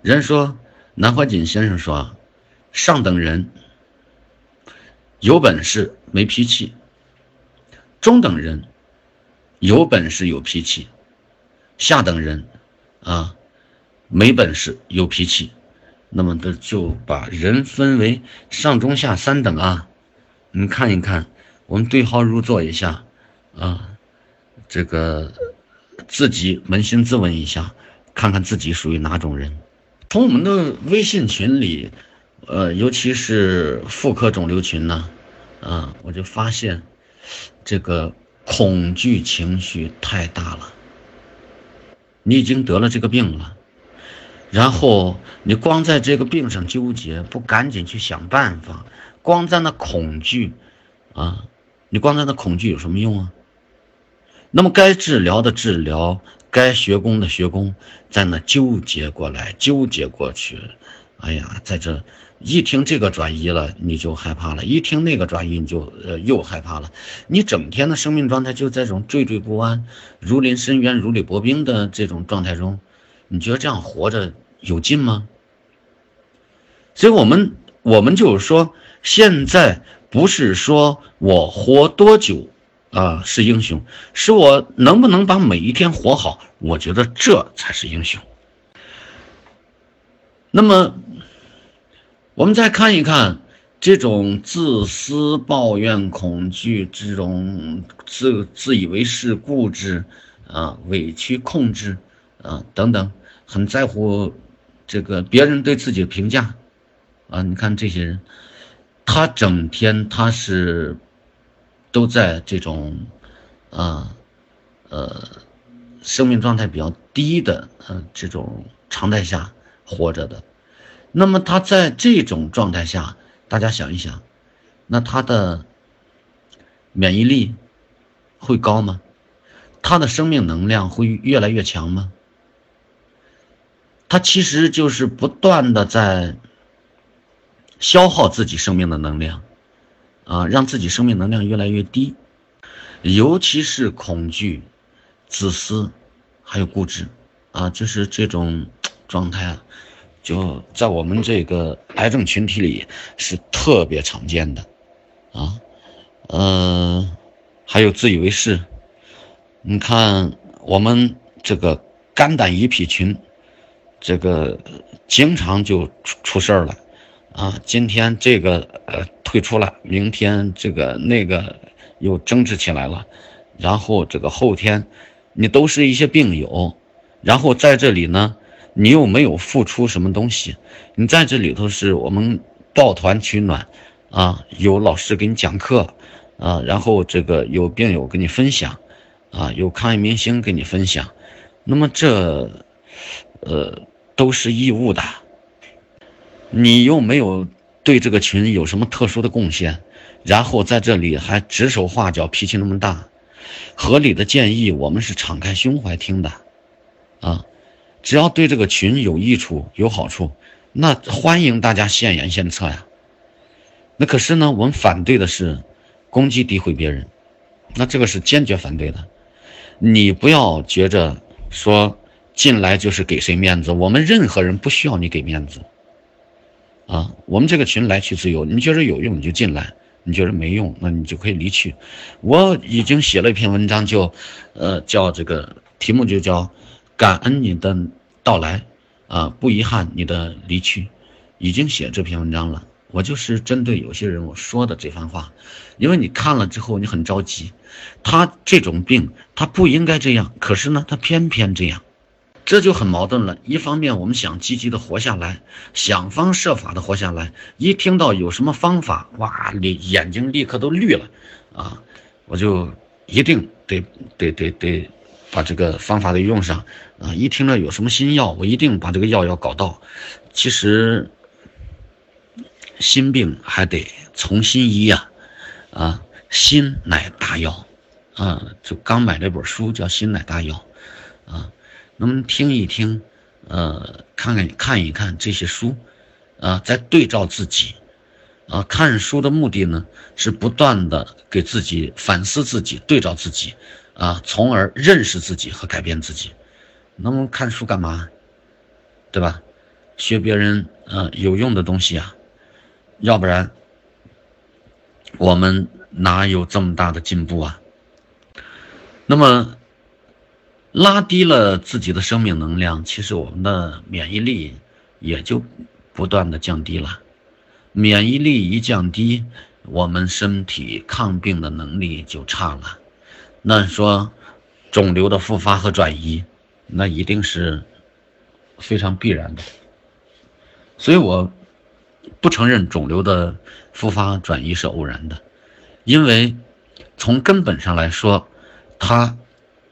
[0.00, 0.56] 人说
[0.94, 2.16] 南怀瑾先生说。
[2.72, 3.50] 上等人，
[5.20, 6.72] 有本事没脾气，
[8.00, 8.64] 中等人
[9.58, 10.88] 有本事有脾气，
[11.76, 12.44] 下等人
[13.02, 13.36] 啊
[14.08, 15.50] 没本事有脾气。
[16.08, 19.86] 那么这就把人分为上中下三等啊。
[20.50, 21.26] 你看一看，
[21.66, 23.04] 我们对号入座一下
[23.54, 23.90] 啊，
[24.66, 25.30] 这个
[26.08, 27.74] 自己扪心自问一下，
[28.14, 29.58] 看看自己属于哪种人。
[30.08, 31.90] 从我们的微信群里。
[32.46, 35.08] 呃，尤其是妇科肿瘤群呢，
[35.60, 36.82] 啊，我就发现
[37.64, 38.12] 这个
[38.44, 40.72] 恐惧情绪太大了。
[42.24, 43.56] 你已经得了这个病了，
[44.50, 48.86] 然后你光在这个病上纠结，不赶紧去想办法，
[49.22, 50.52] 光在那恐惧，
[51.14, 51.44] 啊，
[51.90, 53.32] 你光在那恐惧有什么用啊？
[54.50, 57.74] 那么该治疗的治疗，该学功的学功，
[58.10, 60.58] 在那纠结过来，纠结过去。
[61.18, 62.04] 哎呀，在这
[62.44, 66.90] 一听这个转移了，你就害怕了；一听那个转移，你就呃又害怕了。
[67.26, 69.84] 你整天的生命状态就在这种惴惴不安、
[70.18, 72.80] 如临深渊、如履薄冰的这种状态中，
[73.28, 75.28] 你觉得这样活着有劲吗？
[76.94, 77.52] 所以，我们
[77.82, 82.50] 我们就是说，现在不是说我活多久
[82.90, 88.20] 啊是英雄，是我能不能把每一天活好，我觉得这才是英雄。
[90.54, 90.94] 那么，
[92.34, 93.40] 我们再看一看
[93.78, 100.02] 这种自私、抱怨、恐惧，这种自自以为是、固执
[100.48, 101.98] 啊、委屈、控制
[102.40, 103.12] 啊等等，
[103.44, 104.32] 很在乎
[104.86, 106.54] 这个别人对自己的评价
[107.28, 107.42] 啊。
[107.42, 108.20] 你看这些人，
[109.04, 110.96] 他整天他是
[111.90, 112.98] 都在这种
[113.68, 114.14] 啊
[114.88, 115.28] 呃
[116.00, 119.52] 生命状态比较低的呃这种常态下。
[119.84, 120.42] 活着的，
[121.14, 124.22] 那么他在这种状态下，大家想一想，
[124.86, 125.66] 那他的
[126.92, 127.54] 免疫力
[128.38, 129.00] 会高吗？
[129.82, 132.10] 他的生命能量会越来越强吗？
[134.08, 136.36] 他其实就是不断的在
[137.78, 139.42] 消耗自己生命的能量，
[140.24, 142.14] 啊，让自己生命能量越来越低，
[143.02, 144.62] 尤其是恐惧、
[145.28, 145.90] 自私，
[146.42, 147.06] 还有固执，
[147.52, 148.66] 啊，就是这种。
[149.08, 149.62] 状态啊，
[150.22, 154.64] 就在我们这个癌症群体里是特别常见的，
[155.32, 155.58] 啊，
[156.28, 157.10] 呃，
[157.66, 158.60] 还有自以为是。
[159.62, 161.82] 你看我们这个
[162.14, 163.16] 肝胆胰脾群，
[164.00, 164.56] 这个
[165.08, 166.76] 经常就出出事儿了，
[167.32, 171.56] 啊，今天这个呃退出了，明天这个那个
[171.98, 173.04] 又争执起来了，
[173.58, 174.86] 然后这个后天
[175.32, 176.76] 你都是一些病友，
[177.22, 178.36] 然后在这里呢。
[178.74, 180.56] 你又没有付出什么东西，
[180.94, 182.40] 你在这里头是我们
[182.74, 183.68] 抱团取暖，
[184.10, 185.94] 啊，有老师给你讲课，
[186.38, 188.78] 啊，然后这个有病友跟你分享，
[189.30, 191.10] 啊，有抗疫明星跟你分享，
[191.64, 192.50] 那么这，
[193.40, 193.82] 呃，
[194.16, 195.02] 都是义务的，
[196.48, 197.46] 你又没有
[197.84, 199.82] 对这个群有什么特殊的贡献，
[200.24, 203.06] 然后在这里还指手画脚，脾气那么大，
[203.74, 206.32] 合理的建议我们是敞开胸怀听的，
[207.20, 207.44] 啊。
[208.02, 210.32] 只要对这个群有益处、有好处，
[210.72, 212.84] 那欢迎大家献言献策呀。
[213.96, 215.62] 那可是呢，我们反对的是
[216.10, 217.06] 攻击、诋毁别人，
[217.76, 219.04] 那这个是坚决反对的。
[219.78, 221.16] 你不要觉着
[221.50, 221.96] 说
[222.34, 225.60] 进来就是给谁面子，我们任何人不需要你给面子
[226.86, 227.12] 啊。
[227.26, 231.74] 我们这个群来去自由，你觉得有用你就进来，你觉得没用那你就可以离去。
[232.20, 234.12] 我已经写了一篇文章，就
[234.54, 236.50] 呃叫这个题目就叫。
[236.96, 237.76] 感恩你的
[238.22, 238.64] 到来，
[239.08, 240.88] 啊，不遗憾你的离去，
[241.38, 242.64] 已经写这篇文章了。
[242.90, 245.32] 我就是针对有些人我说的这番话，
[245.78, 247.52] 因为你看了之后你很着急，
[248.02, 251.82] 他这种病他不应该这样，可是呢他偏偏这样，
[252.44, 253.38] 这就很矛盾了。
[253.44, 255.40] 一方面我们想积极的活下来，
[255.72, 261.08] 想方设法的活下来，一听到有什么方法，哇，你眼睛立刻都绿了，
[261.54, 261.82] 啊，
[262.26, 262.70] 我就
[263.06, 263.82] 一定得
[264.18, 264.90] 得得得。
[265.32, 266.64] 把这个方法得用上
[267.00, 267.14] 啊！
[267.14, 269.80] 一听到有什么新药，我一定把这个药要搞到。
[270.34, 271.10] 其实，
[272.78, 275.08] 心病还得从心医呀，
[275.70, 277.66] 啊，心乃大药
[278.14, 278.46] 啊！
[278.62, 280.66] 就刚买这本书叫《心乃大药》，
[281.32, 281.50] 啊，
[281.96, 283.00] 那么听一听，
[283.48, 285.74] 呃，看看看一看这些书，
[286.40, 287.74] 啊，再对照自己，
[288.48, 293.54] 啊，看书的目的呢是不断的给自己反思自己，对照自己。
[293.94, 296.32] 啊，从而认识自己和改变自己。
[296.96, 298.08] 那么看书干嘛？
[299.10, 299.42] 对吧？
[299.96, 302.14] 学别人呃有用的东西啊，
[302.98, 303.50] 要不然
[305.18, 307.60] 我们哪有这么大的进步啊？
[309.06, 309.56] 那么
[310.72, 314.56] 拉低了自己的生命能量，其实我们的免疫力
[314.98, 315.44] 也就
[315.92, 317.00] 不断的降低了。
[317.72, 319.24] 免疫力一降低，
[319.64, 322.78] 我们身体抗病的能力就差了。
[323.42, 324.12] 那说
[324.70, 326.24] 肿瘤的复发和转移，
[326.68, 327.62] 那一定是
[328.58, 329.42] 非常必然的。
[330.78, 331.30] 所以我
[332.20, 333.36] 不承认肿瘤的
[333.72, 335.20] 复发转移是偶然的，
[335.84, 336.36] 因为
[336.96, 338.28] 从根本上来说，
[338.78, 339.16] 它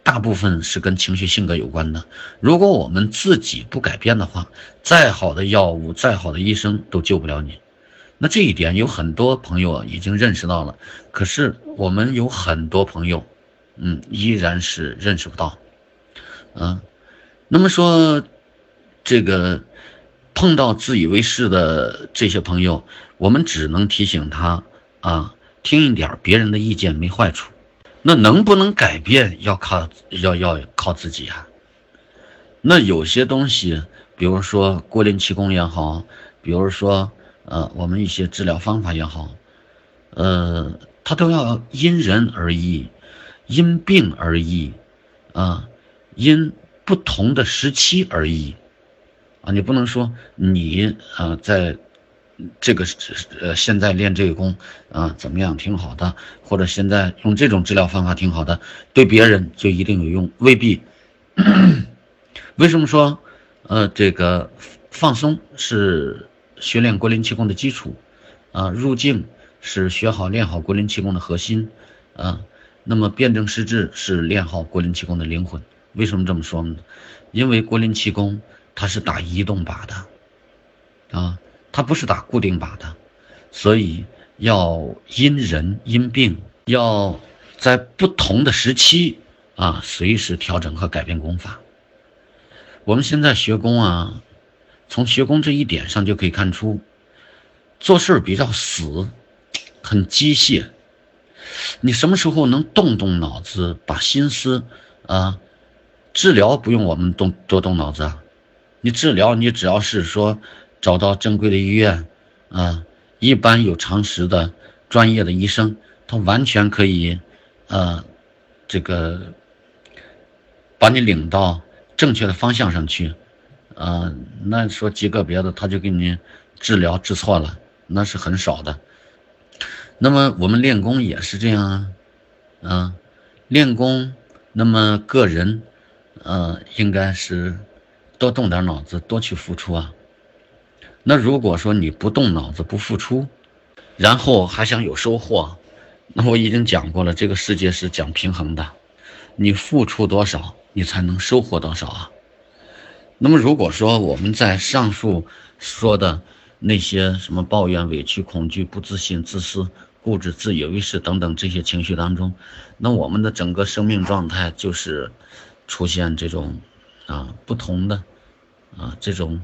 [0.02, 2.04] 大部分是跟情绪性格有关的。
[2.40, 4.48] 如果我们自己不改变的话，
[4.82, 7.60] 再好的药物、再好的医生都救不了你。
[8.18, 10.76] 那这一点有很多朋友已经认识到了，
[11.10, 13.24] 可是我们有很多朋友，
[13.80, 15.58] 嗯，依然是认识不到。
[16.54, 16.80] 嗯，
[17.48, 18.22] 那么说
[19.02, 19.62] 这个。
[20.32, 22.84] 碰到自以为是的这些朋友，
[23.18, 24.62] 我们只能提醒他
[25.00, 27.50] 啊，听一点别人的意见没坏处。
[28.00, 31.46] 那能不能改变，要靠要要靠自己啊。
[32.62, 33.82] 那有些东西，
[34.16, 36.04] 比如说郭林气功也好，
[36.40, 37.10] 比如说
[37.44, 39.34] 呃我们一些治疗方法也好，
[40.14, 42.88] 呃，它都要因人而异，
[43.50, 44.72] 因病而异，
[45.32, 45.68] 啊，
[46.14, 46.52] 因
[46.84, 48.54] 不同的时期而异。
[49.42, 51.76] 啊，你不能说你啊，在
[52.60, 52.84] 这个
[53.40, 54.54] 呃现在练这个功
[54.92, 58.60] 啊怎么样挺好的，或者现在用这种治疗方法挺好的，
[58.92, 60.82] 对别人就一定有用，未必。
[62.56, 63.18] 为什么说
[63.62, 64.52] 呃这个
[64.90, 66.28] 放松是
[66.60, 67.96] 学练国林气功的基础
[68.52, 68.68] 啊？
[68.68, 69.24] 入境
[69.60, 71.70] 是学好练好国林气功的核心
[72.14, 72.42] 啊。
[72.84, 75.62] 那么辩证施治是练好国林气功的灵魂。
[75.92, 76.76] 为什么这么说呢？
[77.32, 78.40] 因为国林气功。
[78.72, 81.38] 它是打移动靶的，啊，
[81.70, 82.96] 它不是打固定靶的，
[83.50, 84.06] 所以
[84.38, 87.20] 要因人因病，要
[87.58, 89.18] 在不同的时期
[89.56, 91.60] 啊，随时调整和改变功法。
[92.84, 94.22] 我们现在学功啊，
[94.88, 96.80] 从学功这一点上就可以看出，
[97.80, 99.10] 做事比较死，
[99.82, 100.64] 很机械。
[101.80, 104.64] 你什么时候能动动脑子，把心思
[105.06, 105.38] 啊，
[106.12, 108.22] 治疗不用我们动多动脑子啊。
[108.80, 110.38] 你治疗，你只要是说
[110.80, 112.06] 找到正规的医院，
[112.50, 112.84] 啊，
[113.18, 114.52] 一般有常识的
[114.88, 117.20] 专业的医生，他完全可以，
[117.68, 118.02] 呃，
[118.66, 119.20] 这个
[120.78, 121.60] 把你领到
[121.96, 123.14] 正确的方向上去，
[123.74, 124.12] 啊，
[124.44, 126.16] 那说极个别的，他就给你
[126.58, 128.78] 治疗治错了，那是很少的。
[130.00, 131.86] 那么我们练功也是这样啊，
[132.62, 132.94] 啊，
[133.46, 134.12] 练功，
[134.52, 135.62] 那么个人，
[136.24, 137.56] 呃，应该是。
[138.18, 139.94] 多动点脑子，多去付出啊。
[141.02, 143.26] 那如果说你不动脑子，不付出，
[143.96, 145.56] 然后还想有收获，
[146.08, 148.72] 那我已经讲过了，这个世界是讲平衡的，
[149.36, 152.10] 你付出多少，你才能收获多少啊。
[153.16, 155.26] 那么如果说我们在上述
[155.58, 156.20] 说的
[156.58, 159.70] 那些什么抱怨、委屈、恐惧、不自信、自私、
[160.02, 162.34] 固执、自以为是等等这些情绪当中，
[162.78, 165.10] 那我们的整个生命状态就是
[165.66, 166.60] 出现这种
[167.06, 168.02] 啊不同的。
[168.78, 169.42] 啊，这种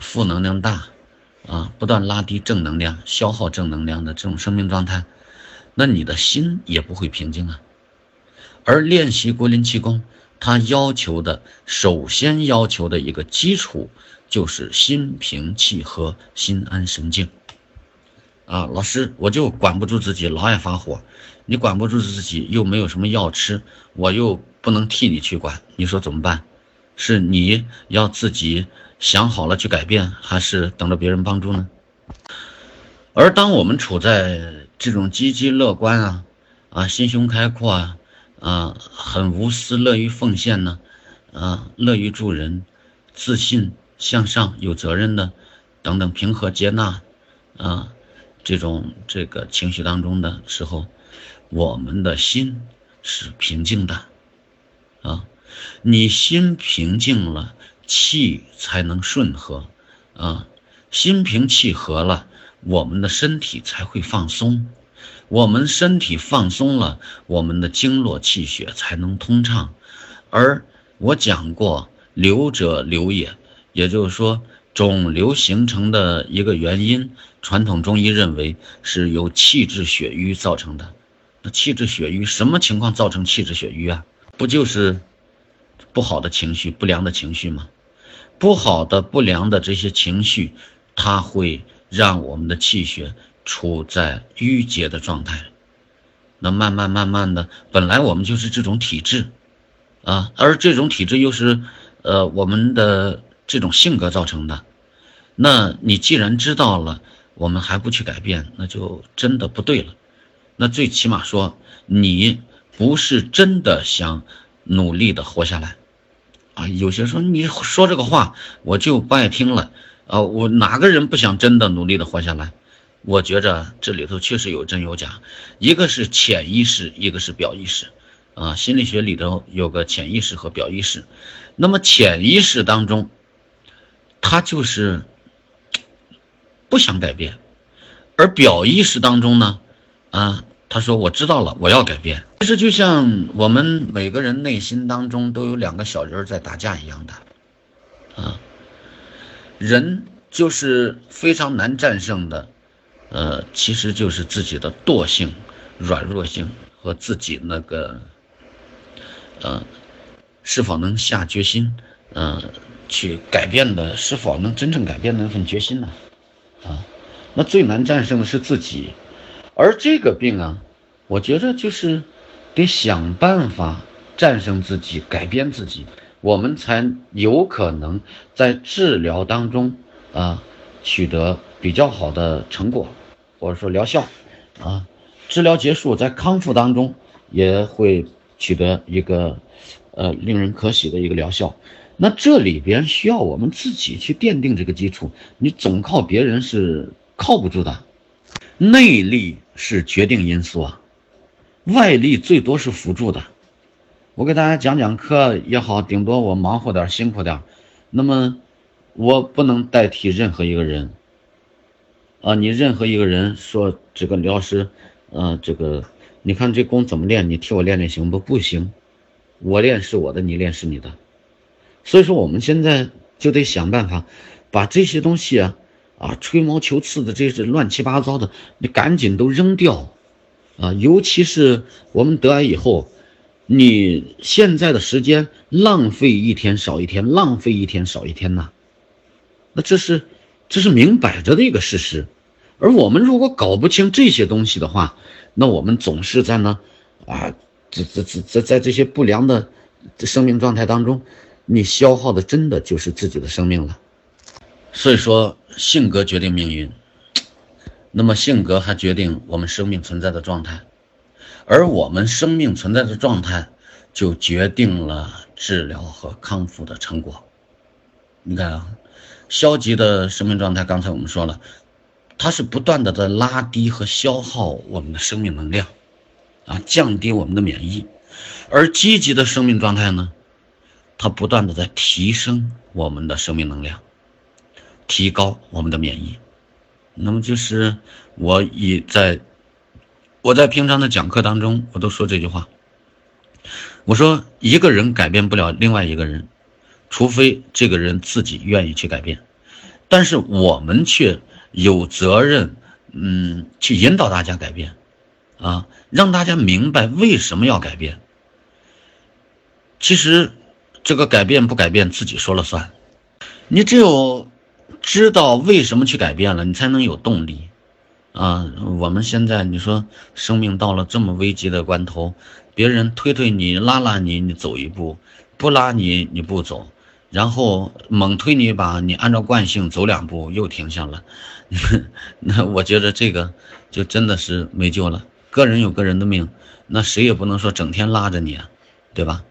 [0.00, 0.88] 负能量大，
[1.46, 5.04] 啊，不断拉低正能量、消耗正能量的这种生命状态，
[5.74, 7.60] 那你的心也不会平静啊。
[8.64, 10.02] 而练习国林气功，
[10.40, 13.88] 它要求的首先要求的一个基础
[14.28, 17.28] 就是心平气和、心安神静。
[18.48, 21.02] 啊，老师，我就管不住自己，老爱发火。
[21.44, 23.60] 你管不住自己，又没有什么药吃，
[23.92, 26.42] 我又不能替你去管，你说怎么办？
[26.96, 28.66] 是你要自己
[28.98, 31.68] 想好了去改变，还是等着别人帮助呢？
[33.12, 36.24] 而当我们处在这种积极乐观啊，
[36.70, 37.96] 啊，心胸开阔啊，
[38.40, 40.78] 啊，很无私、乐于奉献呢，
[41.34, 42.64] 啊，乐于助人、
[43.12, 45.32] 自信向上、有责任的
[45.82, 47.00] 等等平和接纳
[47.56, 47.88] 啊，
[48.48, 50.86] 这种这个情绪当中的时候，
[51.50, 52.62] 我们的心
[53.02, 54.06] 是平静的，
[55.02, 55.26] 啊。
[55.82, 57.54] 你心平静了，
[57.86, 59.66] 气才能顺和，
[60.14, 60.46] 啊，
[60.90, 62.26] 心平气和了，
[62.60, 64.66] 我们的身体才会放松，
[65.28, 69.74] 我们身体放松了，我们的经络气血才能通畅。
[70.30, 70.64] 而
[70.96, 73.36] 我讲过，流者流也，
[73.74, 74.40] 也就是说，
[74.72, 77.10] 肿瘤形成的一个原因，
[77.48, 80.92] 传统中医认为是由气滞血瘀造成的。
[81.40, 84.04] 那气滞血瘀，什么情况造成气滞血瘀啊？
[84.36, 85.00] 不就是？
[85.94, 87.70] 不好的情绪，不良的情绪吗？
[88.38, 90.52] 不好的、不良的这些情绪，
[90.94, 93.14] 它会让我们的气血
[93.46, 95.44] 处在淤结的状态。
[96.40, 99.30] 那慢慢慢慢的，本来我们就是这种体质，
[100.04, 101.62] 啊，而这种体质又是，
[102.02, 104.66] 呃，我们的这种性格造成的。
[105.34, 107.00] 那你既然知道了，
[107.38, 109.94] 我们还不去改变，那就真的不对了。
[110.56, 112.42] 那最起码说，你
[112.76, 114.24] 不是真的想
[114.64, 115.76] 努力的活下来，
[116.54, 119.70] 啊，有些说你说这个话我就不爱听了，
[120.08, 122.52] 啊，我哪个人不想真的努力的活下来？
[123.02, 125.20] 我觉着这里头确实有真有假，
[125.60, 127.86] 一个是潜意识，一个是表意识，
[128.34, 131.04] 啊，心理学里头有个潜意识和表意识，
[131.54, 133.08] 那么潜意识当中，
[134.20, 135.04] 他就是
[136.68, 137.38] 不想改变，
[138.16, 139.58] 而表意识当中呢，
[140.10, 142.24] 啊，他说我知道了，我要改变。
[142.40, 148.38] 其实就像我们每个人内心当中都有两个小人在打架一样的，啊，
[149.58, 152.48] 人就是非常难战胜的。
[153.10, 155.32] 呃，其实就是自己的惰性、
[155.78, 158.02] 软弱性和自己那个，
[159.40, 159.62] 呃，
[160.42, 161.74] 是否能下决心，
[162.12, 162.42] 呃，
[162.86, 165.88] 去改变的，是否能真正改变那份决心呢？
[166.64, 166.84] 啊
[167.34, 168.90] 那最难战胜的是自己，
[169.54, 170.58] 而这个病啊，
[171.06, 172.02] 我觉得就是
[172.54, 173.80] 得想办法
[174.16, 175.86] 战胜自己，改变自己，
[176.20, 178.00] 我们才有可能
[178.34, 179.76] 在治疗当中
[180.12, 180.42] 啊
[180.82, 182.88] 取得比较好的成果。
[183.40, 184.04] 或者说疗效，
[184.60, 184.84] 啊，
[185.28, 186.92] 治疗结束，在康复当中
[187.30, 188.04] 也会
[188.36, 189.38] 取得一个，
[189.92, 191.54] 呃，令人可喜的一个疗效。
[192.00, 197.84] 那这里边需要我们自己去奠定这个基础，你总靠别人是靠不住的。
[198.56, 200.80] 内力是决定因素啊，
[201.64, 203.24] 外力最多是辅助的。
[204.14, 207.40] 我给大家讲讲课也好，顶多我忙活点辛苦点，
[207.90, 208.36] 那么
[208.94, 210.90] 我不能代替任何一个人。
[212.20, 214.68] 啊，你任何一个人说这个刘老师，
[215.10, 215.84] 呃，这个
[216.22, 217.28] 你看这功怎么练？
[217.28, 218.20] 你替我练练行不？
[218.20, 218.72] 不行，
[219.40, 220.92] 我练是我的，你练是你的。
[221.88, 224.04] 所以说我们现在就得想办法，
[224.50, 225.56] 把这些东西啊，
[225.96, 229.94] 啊，吹毛求疵的这些乱七八糟的，你赶紧都扔掉，
[230.58, 232.90] 啊，尤其是我们得癌以后，
[233.46, 238.50] 你现在的时间浪费一天少一天，浪费一天少一天呐，
[239.54, 240.02] 那这是。
[240.50, 242.06] 这是明摆着的一个事实，
[242.58, 244.96] 而我们如果搞不清这些东西的话，
[245.34, 246.58] 那我们总是在那，
[247.04, 247.34] 啊，
[247.70, 249.50] 这这这在在这些不良的
[249.98, 251.02] 生命状态当中，
[251.50, 253.78] 你消耗的真的就是自己的生命了。
[254.74, 256.70] 所以说，性格决定命运，
[257.90, 260.60] 那么性格还决定我们生命存在的状态，
[261.46, 263.48] 而我们生命存在的状态，
[263.94, 267.24] 就决定了治疗和康复的成果。
[268.22, 268.68] 你看啊。
[269.30, 271.38] 消极的生命状态，刚才我们说了，
[272.16, 275.66] 它是不断的在拉低和消耗我们的生命能量，
[276.46, 277.84] 啊，降低我们的免疫；
[278.48, 280.10] 而积极的生命状态呢，
[280.98, 283.80] 它不断的在提升我们的生命能量，
[284.86, 286.18] 提高我们的免疫。
[286.94, 287.76] 那么就是
[288.16, 289.20] 我以在
[290.20, 292.48] 我在平常的讲课当中，我都说这句话，
[293.84, 296.28] 我说一个人改变不了另外一个人。
[296.90, 299.20] 除非这个人自己愿意去改变，
[299.88, 301.20] 但是我们却
[301.52, 302.56] 有责任，
[302.92, 304.74] 嗯，去引导大家改变，
[305.38, 308.00] 啊，让大家明白为什么要改变。
[309.78, 310.32] 其实，
[310.88, 312.70] 这个改变不改变自己说了算，
[313.48, 314.26] 你只有
[314.80, 317.50] 知道为什么去改变了，你才能有动力，
[318.14, 322.14] 啊，我们现在你说生命到了这么危急的关头，
[322.54, 324.96] 别人推推你、拉拉你，你走一步；
[325.36, 326.66] 不拉你，你不走。
[327.10, 331.02] 然后猛推你一把，你按照惯性走两步又停下了，
[332.18, 333.34] 那我觉得这个
[333.70, 335.04] 就真的是没救了。
[335.28, 336.30] 个人有个人的命，
[336.66, 338.48] 那谁也不能说整天拉着你啊，
[338.94, 339.22] 对吧？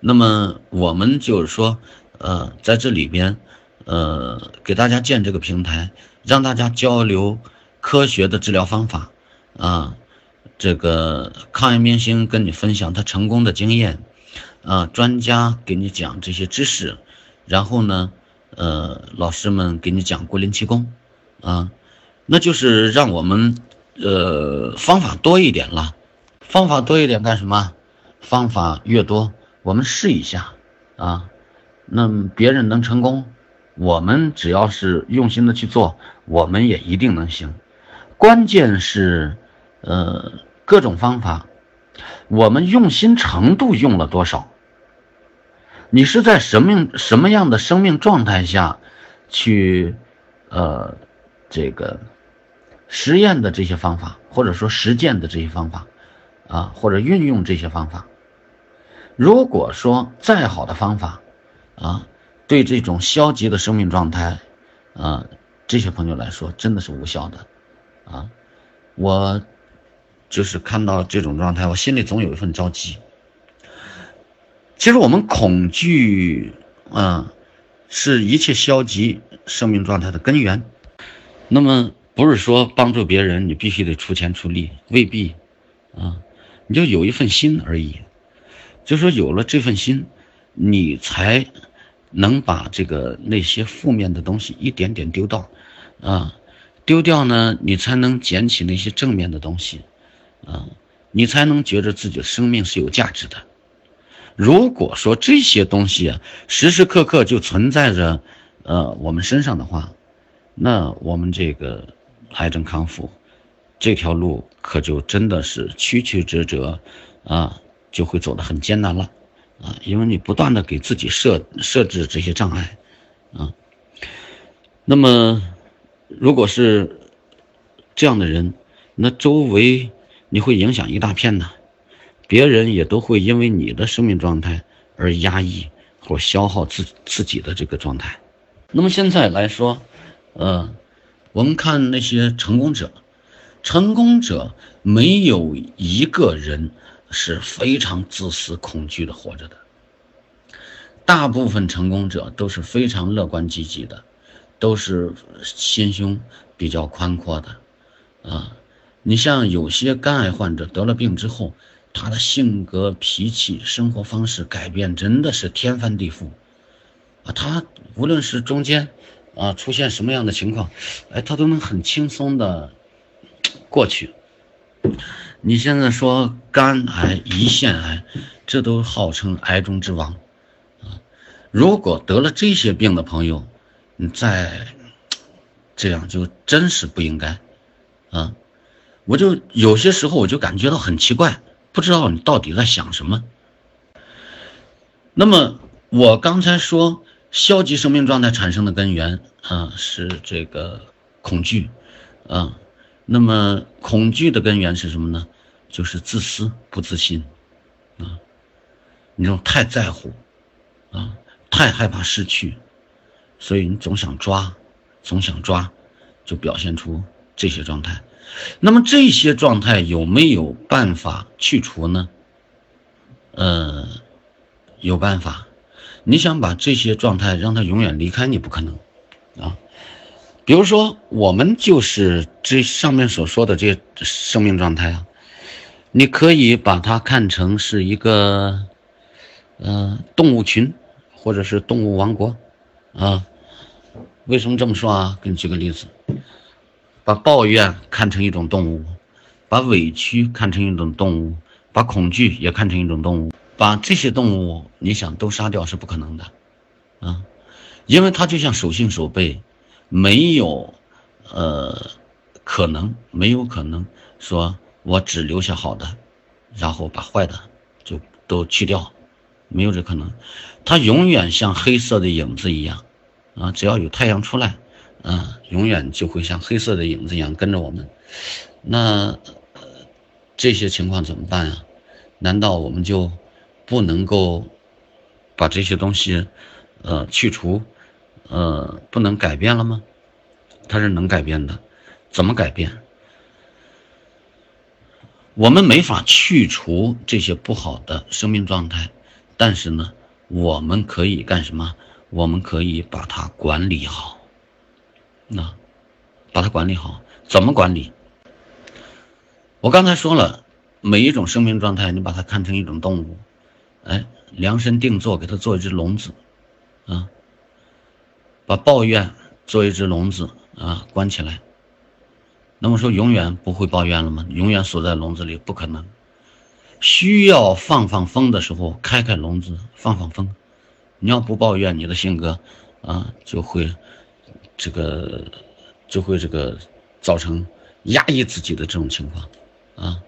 [0.00, 1.78] 那么我们就是说，
[2.18, 3.36] 呃，在这里边，
[3.84, 5.90] 呃，给大家建这个平台，
[6.24, 7.38] 让大家交流
[7.80, 9.10] 科学的治疗方法
[9.56, 9.96] 啊，
[10.56, 14.02] 这个抗癌明星跟你分享他成功的经验，
[14.62, 16.98] 啊，专家给你讲这些知识。
[17.46, 18.12] 然后呢，
[18.54, 20.92] 呃，老师们给你讲过灵气功，
[21.40, 21.70] 啊，
[22.26, 23.56] 那就是让我们，
[24.00, 25.96] 呃，方法多一点了，
[26.40, 27.72] 方法多一点干什么？
[28.20, 29.32] 方法越多，
[29.62, 30.52] 我们试一下，
[30.96, 31.28] 啊，
[31.84, 33.26] 那别人能成功，
[33.74, 37.54] 我们只要是用心的去做，我们也一定能行。
[38.16, 39.36] 关键是，
[39.80, 40.32] 呃，
[40.64, 41.46] 各种方法，
[42.28, 44.48] 我们用心程度用了多少？
[45.90, 48.78] 你是在什么什么样的生命状态下，
[49.28, 49.94] 去，
[50.50, 50.96] 呃，
[51.48, 52.00] 这个
[52.88, 55.86] 实验的这些方法，或者说实践的这些方法，
[56.48, 58.06] 啊，或者运用这些方法。
[59.18, 61.20] 如果说再好的方法，
[61.74, 62.06] 啊，
[62.46, 64.38] 对这种消极的生命状态，
[64.94, 65.26] 啊，
[65.66, 67.46] 这些朋友来说真的是无效的，
[68.04, 68.30] 啊，
[68.94, 69.42] 我
[70.30, 72.98] 就是看到这种状态，我心里总有一份着急。
[74.76, 76.54] 其实我们恐惧，
[76.92, 77.32] 啊，
[77.88, 80.62] 是一切消极生命状态的根源。
[81.48, 81.90] 那么。
[82.14, 85.36] 不是说帮助别人你必须得出钱出力，未必，
[85.96, 86.16] 啊，
[86.66, 88.00] 你就有一份心而已。
[88.88, 90.06] 就说有了这份心，
[90.54, 91.44] 你才
[92.10, 95.50] 能把这个那些负面的东西一点点丢掉，
[96.00, 96.34] 啊，
[96.86, 99.82] 丢掉呢，你才能捡起那些正面的东西，
[100.46, 100.64] 啊，
[101.10, 103.36] 你才能觉得自己的生命是有价值的。
[104.36, 108.22] 如果说这些东西啊时时刻刻就存在着，
[108.62, 109.92] 呃，我们身上的话，
[110.54, 111.86] 那我们这个。
[112.34, 113.10] 癌症康复
[113.78, 116.78] 这条路可就真的是曲曲折折，
[117.24, 117.58] 啊，
[117.90, 119.10] 就会走得很艰难了，
[119.62, 122.78] 啊，因为你不断的给自己设设置这些障碍，
[123.32, 123.52] 啊，
[124.84, 125.42] 那么
[126.08, 126.98] 如果是
[127.94, 128.54] 这样的人，
[128.94, 129.90] 那周围
[130.28, 131.50] 你会影响一大片呢，
[132.26, 134.62] 别人也都会因为你的生命状态
[134.96, 135.68] 而压抑
[136.00, 138.18] 或消耗自自己的这个状态。
[138.72, 139.80] 那么现在来说，
[140.32, 140.74] 呃。
[141.32, 142.90] 我们看那些成功者，
[143.62, 146.72] 成功者没有一个人
[147.10, 149.56] 是非常自私、恐惧的活着的。
[151.04, 154.04] 大部分成功者都是非常乐观、积极的，
[154.58, 156.20] 都是心胸
[156.56, 157.56] 比较宽阔的。
[158.30, 158.56] 啊，
[159.02, 161.54] 你像有些肝癌患者得了病之后，
[161.92, 166.28] 他的性格、脾气、生活方式改变真的是天翻地覆。
[167.24, 168.88] 啊，他无论是中间。
[169.36, 170.68] 啊，出现什么样的情况，
[171.12, 172.72] 哎，他都能很轻松的
[173.68, 174.12] 过去。
[175.40, 178.04] 你现在说肝癌、胰腺癌，
[178.46, 180.16] 这都号称癌中之王
[180.82, 181.00] 啊。
[181.50, 183.46] 如果得了这些病的朋友，
[183.96, 184.66] 你再
[185.76, 187.38] 这样就真是不应该
[188.10, 188.32] 啊。
[189.04, 191.40] 我就有些时候我就感觉到很奇怪，
[191.72, 193.24] 不知道你到底在想什么。
[195.14, 195.58] 那么
[195.90, 197.02] 我刚才说。
[197.30, 200.80] 消极生命状态产生的根源啊，是这个
[201.20, 201.68] 恐惧
[202.26, 202.56] 啊。
[203.10, 205.26] 那么恐惧的根源是什么呢？
[205.70, 207.24] 就是自私、不自信
[207.96, 208.20] 啊。
[209.16, 210.12] 你这种太在乎
[210.92, 211.16] 啊，
[211.50, 212.54] 太害怕失去，
[213.38, 214.54] 所以你总想抓，
[215.02, 215.72] 总想抓，
[216.26, 217.02] 就表现出
[217.34, 218.02] 这些状态。
[218.60, 222.10] 那么这些状态有没有办法去除呢？
[223.32, 223.88] 呃，
[224.80, 225.46] 有办法。
[226.04, 228.78] 你想把这些状态让它永远离开你不可能，
[229.40, 229.56] 啊，
[230.48, 235.04] 比如说我们就是这上面所说的这些生命状态啊，
[235.92, 238.64] 你可以把它看成是一个，
[239.58, 240.72] 呃，动物群，
[241.14, 242.34] 或者是动物王国，
[242.94, 243.26] 啊，
[244.24, 245.18] 为什么这么说啊？
[245.20, 245.84] 给你举个例子，
[247.04, 248.82] 把抱怨看成一种动物，
[249.50, 251.36] 把委屈看成一种动物，
[251.74, 253.30] 把恐惧也看成一种动物。
[253.58, 256.24] 把这些动物，你想都杀掉是不可能的，
[257.00, 257.20] 啊，
[257.84, 259.42] 因为它就像手心手背，
[259.88, 260.74] 没有，
[261.32, 261.90] 呃，
[262.44, 263.86] 可能没有可能
[264.18, 265.96] 说我只留下好的，
[266.54, 267.38] 然后把坏的
[267.84, 268.92] 就都去掉，
[269.48, 270.12] 没有这可能，
[270.64, 272.84] 它永远像黑色的影子一样，
[273.34, 274.56] 啊，只要有太阳出来，
[275.02, 277.88] 啊，永远就会像黑色的影子一样跟着我们，
[278.62, 279.18] 那
[280.36, 281.64] 这些情况怎么办呀？
[282.18, 283.10] 难道我们就？
[283.70, 284.46] 不能够
[285.36, 286.26] 把这些东西，
[286.80, 287.60] 呃，去除，
[288.28, 289.82] 呃，不能改变了吗？
[290.68, 291.58] 它是能改变的，
[292.10, 292.82] 怎么改变？
[295.34, 298.90] 我们没法去除这些不好的生命状态，
[299.36, 299.92] 但是呢，
[300.28, 301.74] 我们可以干什么？
[302.10, 304.18] 我们可以把它管理好，
[305.26, 305.54] 那
[306.32, 307.92] 把它管理好，怎么管理？
[309.60, 310.44] 我刚才说了，
[310.80, 313.16] 每一种生命状态，你把它看成一种动物。
[313.84, 316.12] 哎，量身定做，给它做一只笼子，
[316.86, 317.08] 啊，
[318.48, 319.10] 把抱怨
[319.46, 321.40] 做一只笼子啊，关起来。
[322.58, 324.24] 那么说，永远不会抱怨了吗？
[324.30, 325.84] 永远锁在笼子里，不可能。
[326.80, 330.34] 需要放放风的时候，开开笼子，放放风。
[330.98, 332.40] 你要不抱怨，你的性格
[332.80, 333.70] 啊，就会
[334.56, 335.24] 这个
[335.86, 336.56] 就会这个
[337.02, 337.46] 造成
[337.82, 339.28] 压抑自己的这种情况
[339.76, 340.02] 啊。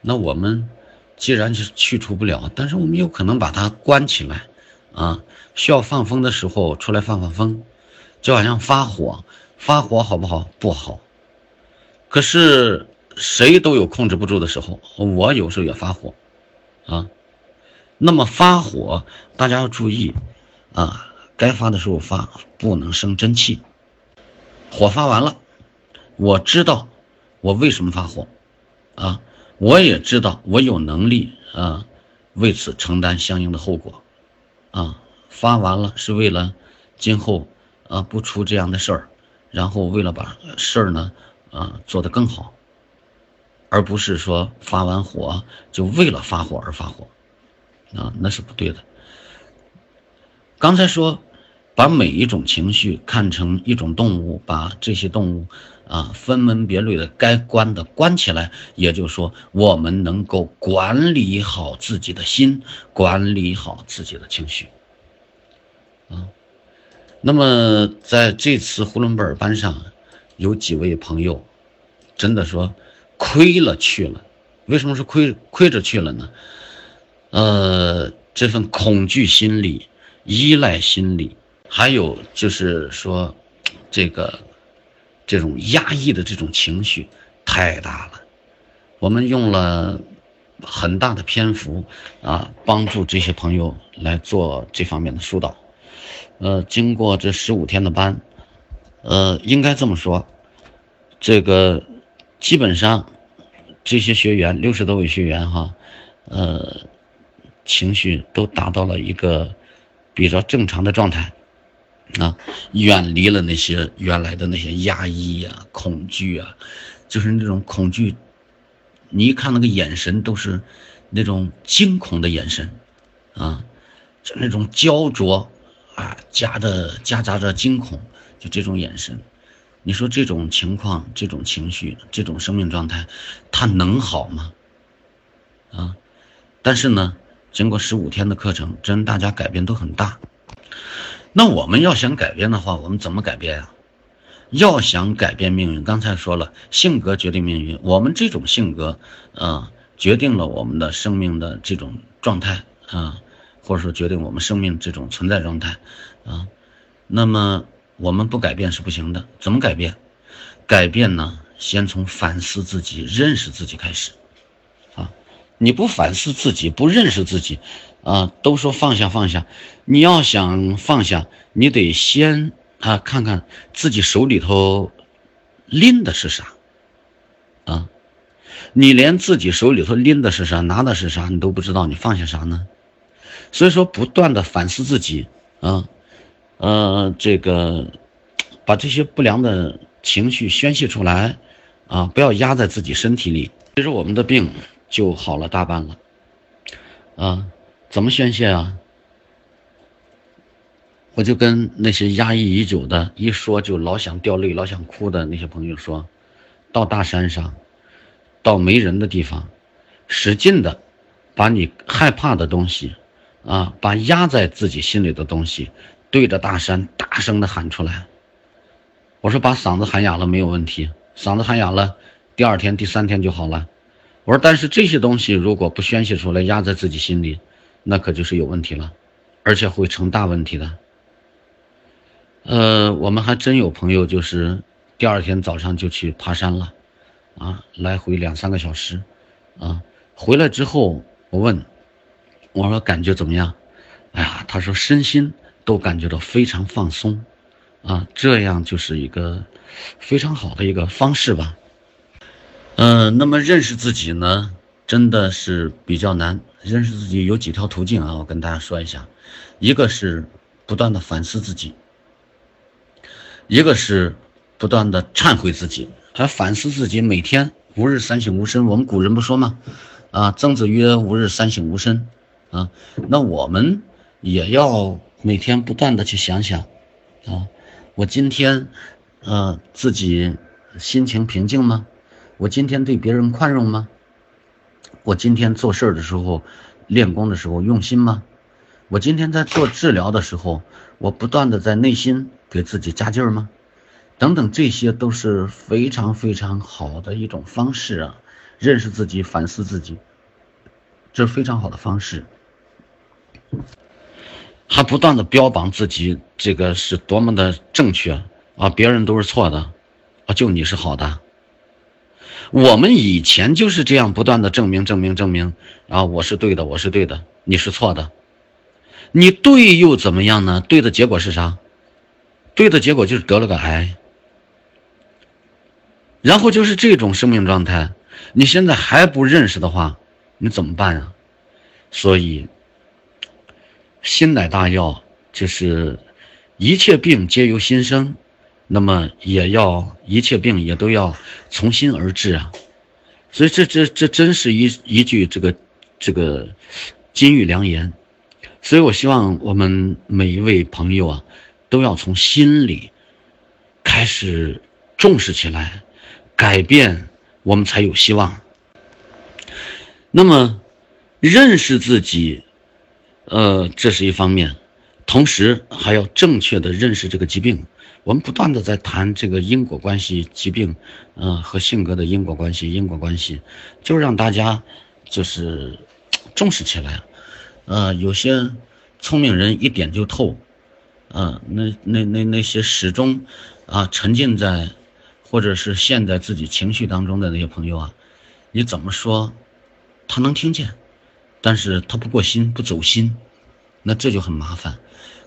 [0.00, 0.68] 那我们。
[1.16, 4.44] 既然是去除不了，但是我们有可能把它关起来，
[4.94, 5.20] 啊，
[5.54, 7.62] 需要放风的时候出来放放风，
[8.20, 9.24] 就好像发火，
[9.56, 10.48] 发火好不好？
[10.58, 11.00] 不好。
[12.08, 16.14] 可是谁都有控制不住的时候，我有时候也发火，
[16.86, 17.08] 啊，
[17.98, 19.04] 那么发火，
[19.36, 20.14] 大家要注意，
[20.74, 21.06] 啊，
[21.36, 23.60] 该发的时候发，不能生真气。
[24.72, 25.36] 火发完了，
[26.16, 26.88] 我知道
[27.40, 28.26] 我为什么发火，
[28.94, 29.20] 啊，
[29.58, 31.86] 我也知道我有能力啊，
[32.34, 34.02] 为此承担相应的后果，
[34.72, 36.54] 啊，发完了是为了
[36.96, 37.46] 今后
[37.90, 39.08] 啊不出这样的事儿，
[39.50, 41.12] 然后为了把事儿呢。
[41.52, 42.54] 啊，做得更好，
[43.70, 47.08] 而不是说发完火就为了发火而发火，
[47.92, 48.84] 啊，那是不对的。
[50.60, 51.18] 刚才说，
[51.74, 55.48] 把每一种情绪看成一种动物，把这些动物
[55.88, 62.62] 啊分门别类的该关的关起来，也就是说，我们能够管理好自己的心，
[62.92, 64.68] 管理好自己的情绪，
[66.08, 66.28] 啊。
[67.20, 69.82] 那么在这次呼伦贝尔班上。
[70.36, 71.44] 有几位朋友，
[72.16, 72.74] 真的说
[73.18, 74.24] 亏了去了。
[74.64, 76.30] 为什么是亏亏着去了呢？
[77.28, 79.86] 呃，这份恐惧心理、
[80.24, 81.36] 依赖心理，
[81.68, 83.36] 还有就是说，
[83.90, 84.38] 这个
[85.26, 87.06] 这种压抑的这种情绪
[87.44, 88.22] 太大了。
[88.98, 90.00] 我们用了
[90.62, 91.84] 很大的篇幅
[92.22, 95.54] 啊，帮助这些朋友来做这方面的疏导。
[96.40, 98.20] 呃，经过这十五天的班。
[99.02, 100.26] 呃，应该这么说，
[101.18, 101.82] 这个
[102.38, 103.10] 基本上
[103.82, 105.74] 这些学员六十多位学员哈，
[106.26, 106.82] 呃，
[107.64, 109.54] 情绪都达到了一个
[110.12, 111.32] 比较正常的状态
[112.18, 112.36] 啊，
[112.72, 116.54] 远离了那些原来的那些压抑呀、恐惧啊，
[117.08, 118.14] 就是那种恐惧，
[119.08, 120.60] 你一看那个眼神都是
[121.08, 122.70] 那种惊恐的眼神
[123.32, 123.64] 啊，
[124.22, 125.50] 就那种焦灼
[126.00, 128.00] 啊，夹着夹杂着惊恐。
[128.38, 129.20] 就这种眼神，
[129.82, 133.06] 你说这种情况、这种情绪、这种生命状态，
[133.52, 134.52] 它能好吗？
[135.72, 135.94] 啊！
[136.62, 137.14] 但是呢，
[137.52, 140.18] 经过十五天的课程，真大家改变都很大。
[141.34, 143.72] 那我们要想改变的话，我们怎么改变啊？
[144.48, 147.78] 要想改变命运，刚才说了，性格决定命运。
[147.82, 148.98] 我们这种性格，
[149.34, 153.20] 啊，决定了我们的生命的这种状态啊，
[153.70, 155.76] 或者说决定我们生命这种存在状态
[156.24, 156.48] 啊。
[157.06, 157.64] 那么。
[158.02, 159.94] 我们不改变是不行的，怎么改变？
[160.66, 161.38] 改变呢？
[161.58, 164.12] 先从反思自己、认识自己开始。
[164.94, 165.10] 啊，
[165.58, 167.58] 你不反思自己，不认识自己，
[168.02, 169.44] 啊，都说放下放下。
[169.84, 173.44] 你要想放下，你得先啊看看
[173.74, 174.90] 自己手里头
[175.66, 176.54] 拎的是啥。
[177.66, 177.90] 啊，
[178.72, 182.66] 你连自己手里头拎的是啥、拿的是啥，你都不知道，你放下啥呢？
[183.52, 185.26] 所以说，不断的反思自己
[185.60, 185.88] 啊。
[186.58, 187.86] 呃，这个
[188.64, 191.38] 把这些不良的情绪宣泄出来，
[191.88, 194.50] 啊，不要压在自己身体里，其实我们的病
[194.88, 195.96] 就好了大半了。
[197.16, 197.46] 啊，
[197.88, 198.74] 怎么宣泄啊？
[201.14, 206.06] 我就跟那些压抑已久的，一说就老想掉泪、老想哭的那些朋友说，
[206.72, 207.52] 到大山上，
[208.42, 209.48] 到没人的地方，
[210.06, 210.80] 使劲的
[211.34, 212.94] 把你害怕的东西，
[213.44, 215.70] 啊，把压在自己心里的东西。
[216.10, 218.06] 对着大山大声的喊出来，
[219.20, 221.96] 我说把嗓子喊哑了没有问题，嗓子喊哑了，
[222.34, 223.68] 第二天、第三天就好了。
[224.24, 227.38] 我说但是这些东西如果不宣泄出来，压在自己心里，
[227.84, 228.92] 那可就是有问题了，
[229.44, 230.72] 而且会成大问题的。
[232.42, 234.60] 呃，我们还真有朋友就是
[234.98, 236.72] 第二天早上就去爬山了，
[237.38, 239.00] 啊，来回两三个小时，
[239.60, 239.80] 啊，
[240.16, 241.64] 回来之后我问，
[242.52, 243.54] 我说感觉怎么样？
[244.12, 245.32] 哎呀，他说身心。
[245.62, 247.22] 都感觉到非常放松，
[247.84, 249.44] 啊，这样就是一个
[250.00, 251.54] 非常好的一个方式吧。
[252.76, 254.50] 嗯，那么认识自己呢，
[254.86, 256.40] 真的是比较难。
[256.62, 259.06] 认识自己有几条途径啊，我跟大家说一下。
[259.60, 260.24] 一个是
[260.66, 261.74] 不断的反思自己，
[263.46, 264.16] 一个是
[264.58, 267.00] 不断的忏悔自己，还反思自己。
[267.00, 269.58] 每天吾日三省吾身，我们古人不说吗？
[270.10, 272.08] 啊，曾子曰：“吾日三省吾身。”
[272.50, 272.70] 啊，
[273.08, 273.82] 那我们
[274.20, 275.00] 也要。
[275.22, 276.60] 每天不断的去想想，
[277.26, 277.46] 啊，
[277.94, 278.68] 我今天，
[279.22, 280.34] 呃，自己
[280.78, 281.86] 心情平静吗？
[282.38, 283.86] 我今天对别人宽容吗？
[285.02, 286.40] 我今天做事儿的时候，
[286.86, 288.22] 练功的时候用心吗？
[288.88, 290.62] 我今天在做治疗的时候，
[290.96, 293.50] 我不断的在内心给自己加劲儿吗？
[294.16, 298.16] 等等，这些都是非常非常好的一种方式啊，
[298.58, 299.98] 认识自己，反思自己，
[301.12, 302.24] 这是非常好的方式。
[304.68, 308.22] 还不断的标榜自己这个是多么的正确
[308.56, 309.70] 啊，别人都是错的，
[310.26, 311.18] 啊，就你是好的，
[312.50, 315.54] 我们以前就是这样不断的证明、证明、证明，
[315.88, 318.10] 啊，我是对的，我是对的，你是错的。
[319.12, 320.60] 你对又怎么样呢？
[320.60, 321.58] 对的结果是啥？
[322.54, 323.96] 对的结果就是得了个癌。
[326.22, 327.90] 然后就是这种生命状态，
[328.34, 329.98] 你现在还不认识的话，
[330.38, 331.12] 你怎么办呀？
[331.90, 332.46] 所以，
[334.02, 335.98] 心乃大药，就是
[336.56, 338.14] 一切病皆由心生，
[338.66, 341.16] 那么也要一切病也都要
[341.48, 342.52] 从心而治啊。
[343.32, 345.54] 所以这这这真是一一句这个
[345.98, 346.48] 这个
[347.12, 347.92] 金玉良言。
[348.62, 351.24] 所以我希望我们每一位朋友啊，
[351.68, 352.90] 都要从心里
[353.82, 354.60] 开始
[354.96, 355.82] 重视起来。
[356.36, 357.08] 改变，
[357.42, 358.40] 我们才有希望。
[360.10, 360.60] 那么，
[361.20, 362.42] 认识自己，
[363.30, 364.56] 呃，这是一方面，
[365.06, 367.64] 同时还要正确的认识这个疾病。
[368.02, 370.74] 我们不断的在谈这个因果关系，疾病，
[371.14, 373.40] 嗯，和性格的因果关系，因果关系，
[373.82, 374.62] 就让大家
[375.08, 375.78] 就是
[376.34, 377.02] 重视起来。
[377.66, 378.50] 呃，有些
[378.98, 380.36] 聪明人一点就透，
[381.08, 383.24] 啊，那那那那些始终
[383.66, 384.68] 啊沉浸在。
[385.32, 387.94] 或者是陷在自己情绪当中的那些朋友啊，
[388.50, 389.32] 你怎么说，
[390.08, 390.70] 他能听见，
[391.40, 393.16] 但是他不过心不走心，
[393.82, 394.78] 那这就很麻烦。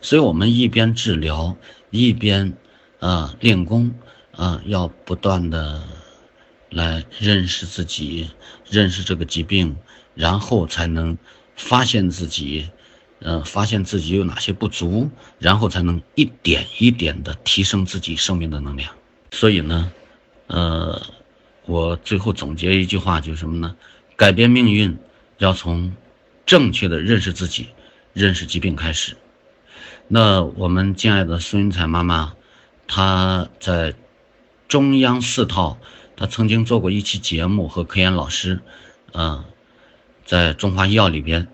[0.01, 1.55] 所以我们一边治疗，
[1.89, 2.55] 一边
[2.99, 3.93] 啊练功
[4.31, 5.81] 啊，要不断的
[6.69, 8.29] 来认识自己，
[8.69, 9.75] 认识这个疾病，
[10.13, 11.17] 然后才能
[11.55, 12.69] 发现自己，
[13.19, 15.09] 呃，发现自己有哪些不足，
[15.39, 18.93] 然后才能一点一点的提升自己生命的能量。
[19.31, 19.91] 所以呢，
[20.47, 21.01] 呃，
[21.65, 23.75] 我最后总结一句话，就是什么呢？
[24.15, 24.97] 改变命运
[25.37, 25.95] 要从
[26.45, 27.69] 正确的认识自己、
[28.13, 29.15] 认识疾病开始。
[30.07, 32.33] 那我们敬爱的孙云彩妈妈，
[32.87, 33.93] 她在
[34.67, 35.77] 中央四套，
[36.15, 38.59] 她曾经做过一期节目，和科研老师，
[39.11, 39.45] 啊，
[40.25, 41.47] 在中华医药里边，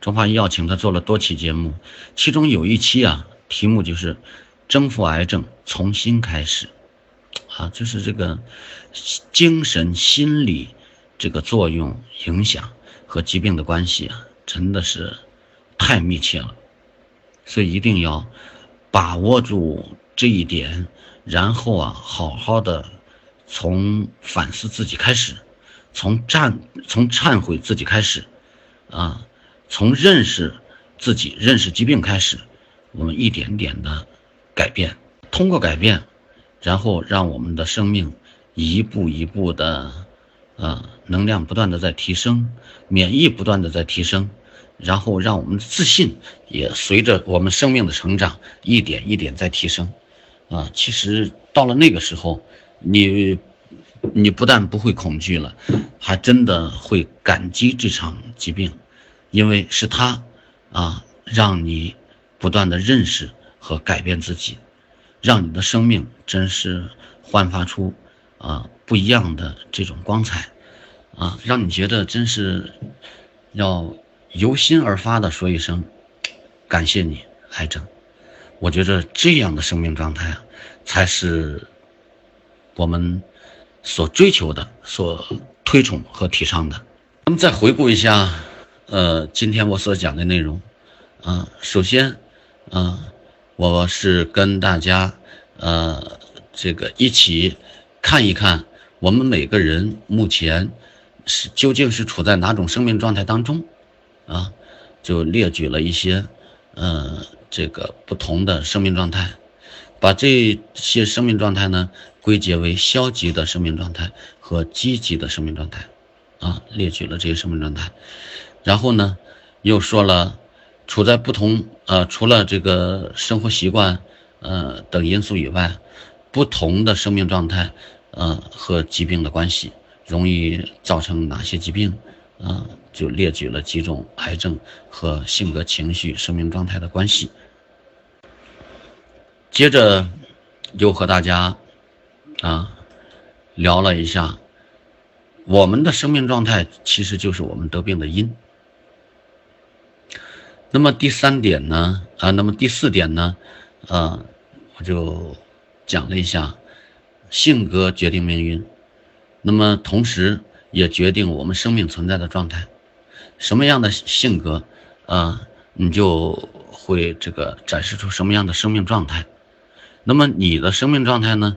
[0.00, 1.74] 中华医药请她做了多期节目，
[2.14, 4.16] 其中有一期啊，题目就是
[4.68, 6.68] 征服癌症，从新开始。
[7.56, 8.38] 啊，就是这个
[9.32, 10.68] 精神心理
[11.18, 12.70] 这个作用影响
[13.08, 15.16] 和疾病的关系啊，真的是
[15.76, 16.54] 太密切了，
[17.44, 18.24] 所以一定要
[18.92, 20.86] 把握住这一点，
[21.24, 22.84] 然后啊，好好的
[23.46, 25.34] 从反思自己开始，
[25.92, 28.24] 从忏从忏悔自己开始，
[28.90, 29.26] 啊，
[29.68, 30.54] 从认识
[30.98, 32.38] 自己、认识疾病开始，
[32.92, 34.06] 我们一点点的
[34.54, 34.96] 改变，
[35.32, 36.02] 通过改变。
[36.60, 38.12] 然后让我们的生命
[38.54, 39.92] 一步一步的，
[40.58, 42.50] 呃，能量不断的在提升，
[42.88, 44.28] 免疫不断的在提升，
[44.76, 49.92] 然后让我们自信也随着我们生命的成长一点一点在提升，
[50.50, 52.44] 啊，其实到了那个时候，
[52.80, 53.38] 你
[54.12, 55.54] 你不但不会恐惧了，
[56.00, 58.72] 还真的会感激这场疾病，
[59.30, 60.22] 因为是他，
[60.72, 61.94] 啊，让你
[62.38, 64.58] 不断的认识和改变自己。
[65.20, 66.88] 让你的生命真是
[67.22, 67.92] 焕发出
[68.38, 70.48] 啊不一样的这种光彩，
[71.14, 72.72] 啊，让你觉得真是
[73.52, 73.94] 要
[74.32, 75.84] 由心而发的说一声
[76.66, 77.20] 感谢你，
[77.52, 77.86] 癌症。
[78.58, 80.42] 我觉得这样的生命状态啊，
[80.84, 81.68] 才是
[82.74, 83.22] 我们
[83.82, 85.24] 所追求的、所
[85.64, 86.80] 推崇和提倡的。
[87.26, 88.34] 那么再回顾一下，
[88.86, 90.60] 呃，今天我所讲的内容，
[91.22, 92.16] 啊，首先，
[92.70, 92.98] 啊。
[93.56, 95.14] 我是跟大家，
[95.56, 96.20] 呃，
[96.52, 97.56] 这个一起
[98.00, 98.64] 看一看
[99.00, 100.70] 我们每个人目前
[101.26, 103.64] 是究竟是处在哪种生命状态当中，
[104.26, 104.52] 啊，
[105.02, 106.26] 就列举了一些，
[106.74, 109.30] 呃，这个不同的生命状态，
[110.00, 111.90] 把这些生命状态呢
[112.20, 115.86] 归结为消极的生命状态和积极的生命状态，
[116.40, 117.90] 啊，列举了这些生命状态，
[118.64, 119.16] 然后呢，
[119.62, 120.38] 又说了。
[120.90, 123.98] 处在不同呃，除了这个生活习惯，
[124.40, 125.76] 呃等因素以外，
[126.32, 127.72] 不同的生命状态，
[128.12, 129.72] 呃和疾病的关系，
[130.06, 131.96] 容易造成哪些疾病？
[132.40, 137.30] 啊，就列举了几种癌症和性格、情绪、生命状态的关系。
[139.50, 140.08] 接着，
[140.74, 141.56] 又和大家
[142.42, 142.78] 啊
[143.56, 144.38] 聊了一下，
[145.46, 148.32] 我们的生命状态其实就是我们得病的因。
[150.70, 152.06] 那么第三点呢？
[152.18, 153.36] 啊，那么第四点呢？
[153.88, 154.22] 啊，
[154.76, 155.34] 我就
[155.86, 156.54] 讲了一下，
[157.30, 158.64] 性格决定命运，
[159.42, 162.66] 那么同时也决定我们生命存在的状态。
[163.38, 164.64] 什么样的性格，
[165.06, 165.42] 啊，
[165.74, 169.26] 你就会这个展示出什么样的生命状态。
[170.04, 171.56] 那么你的生命状态呢？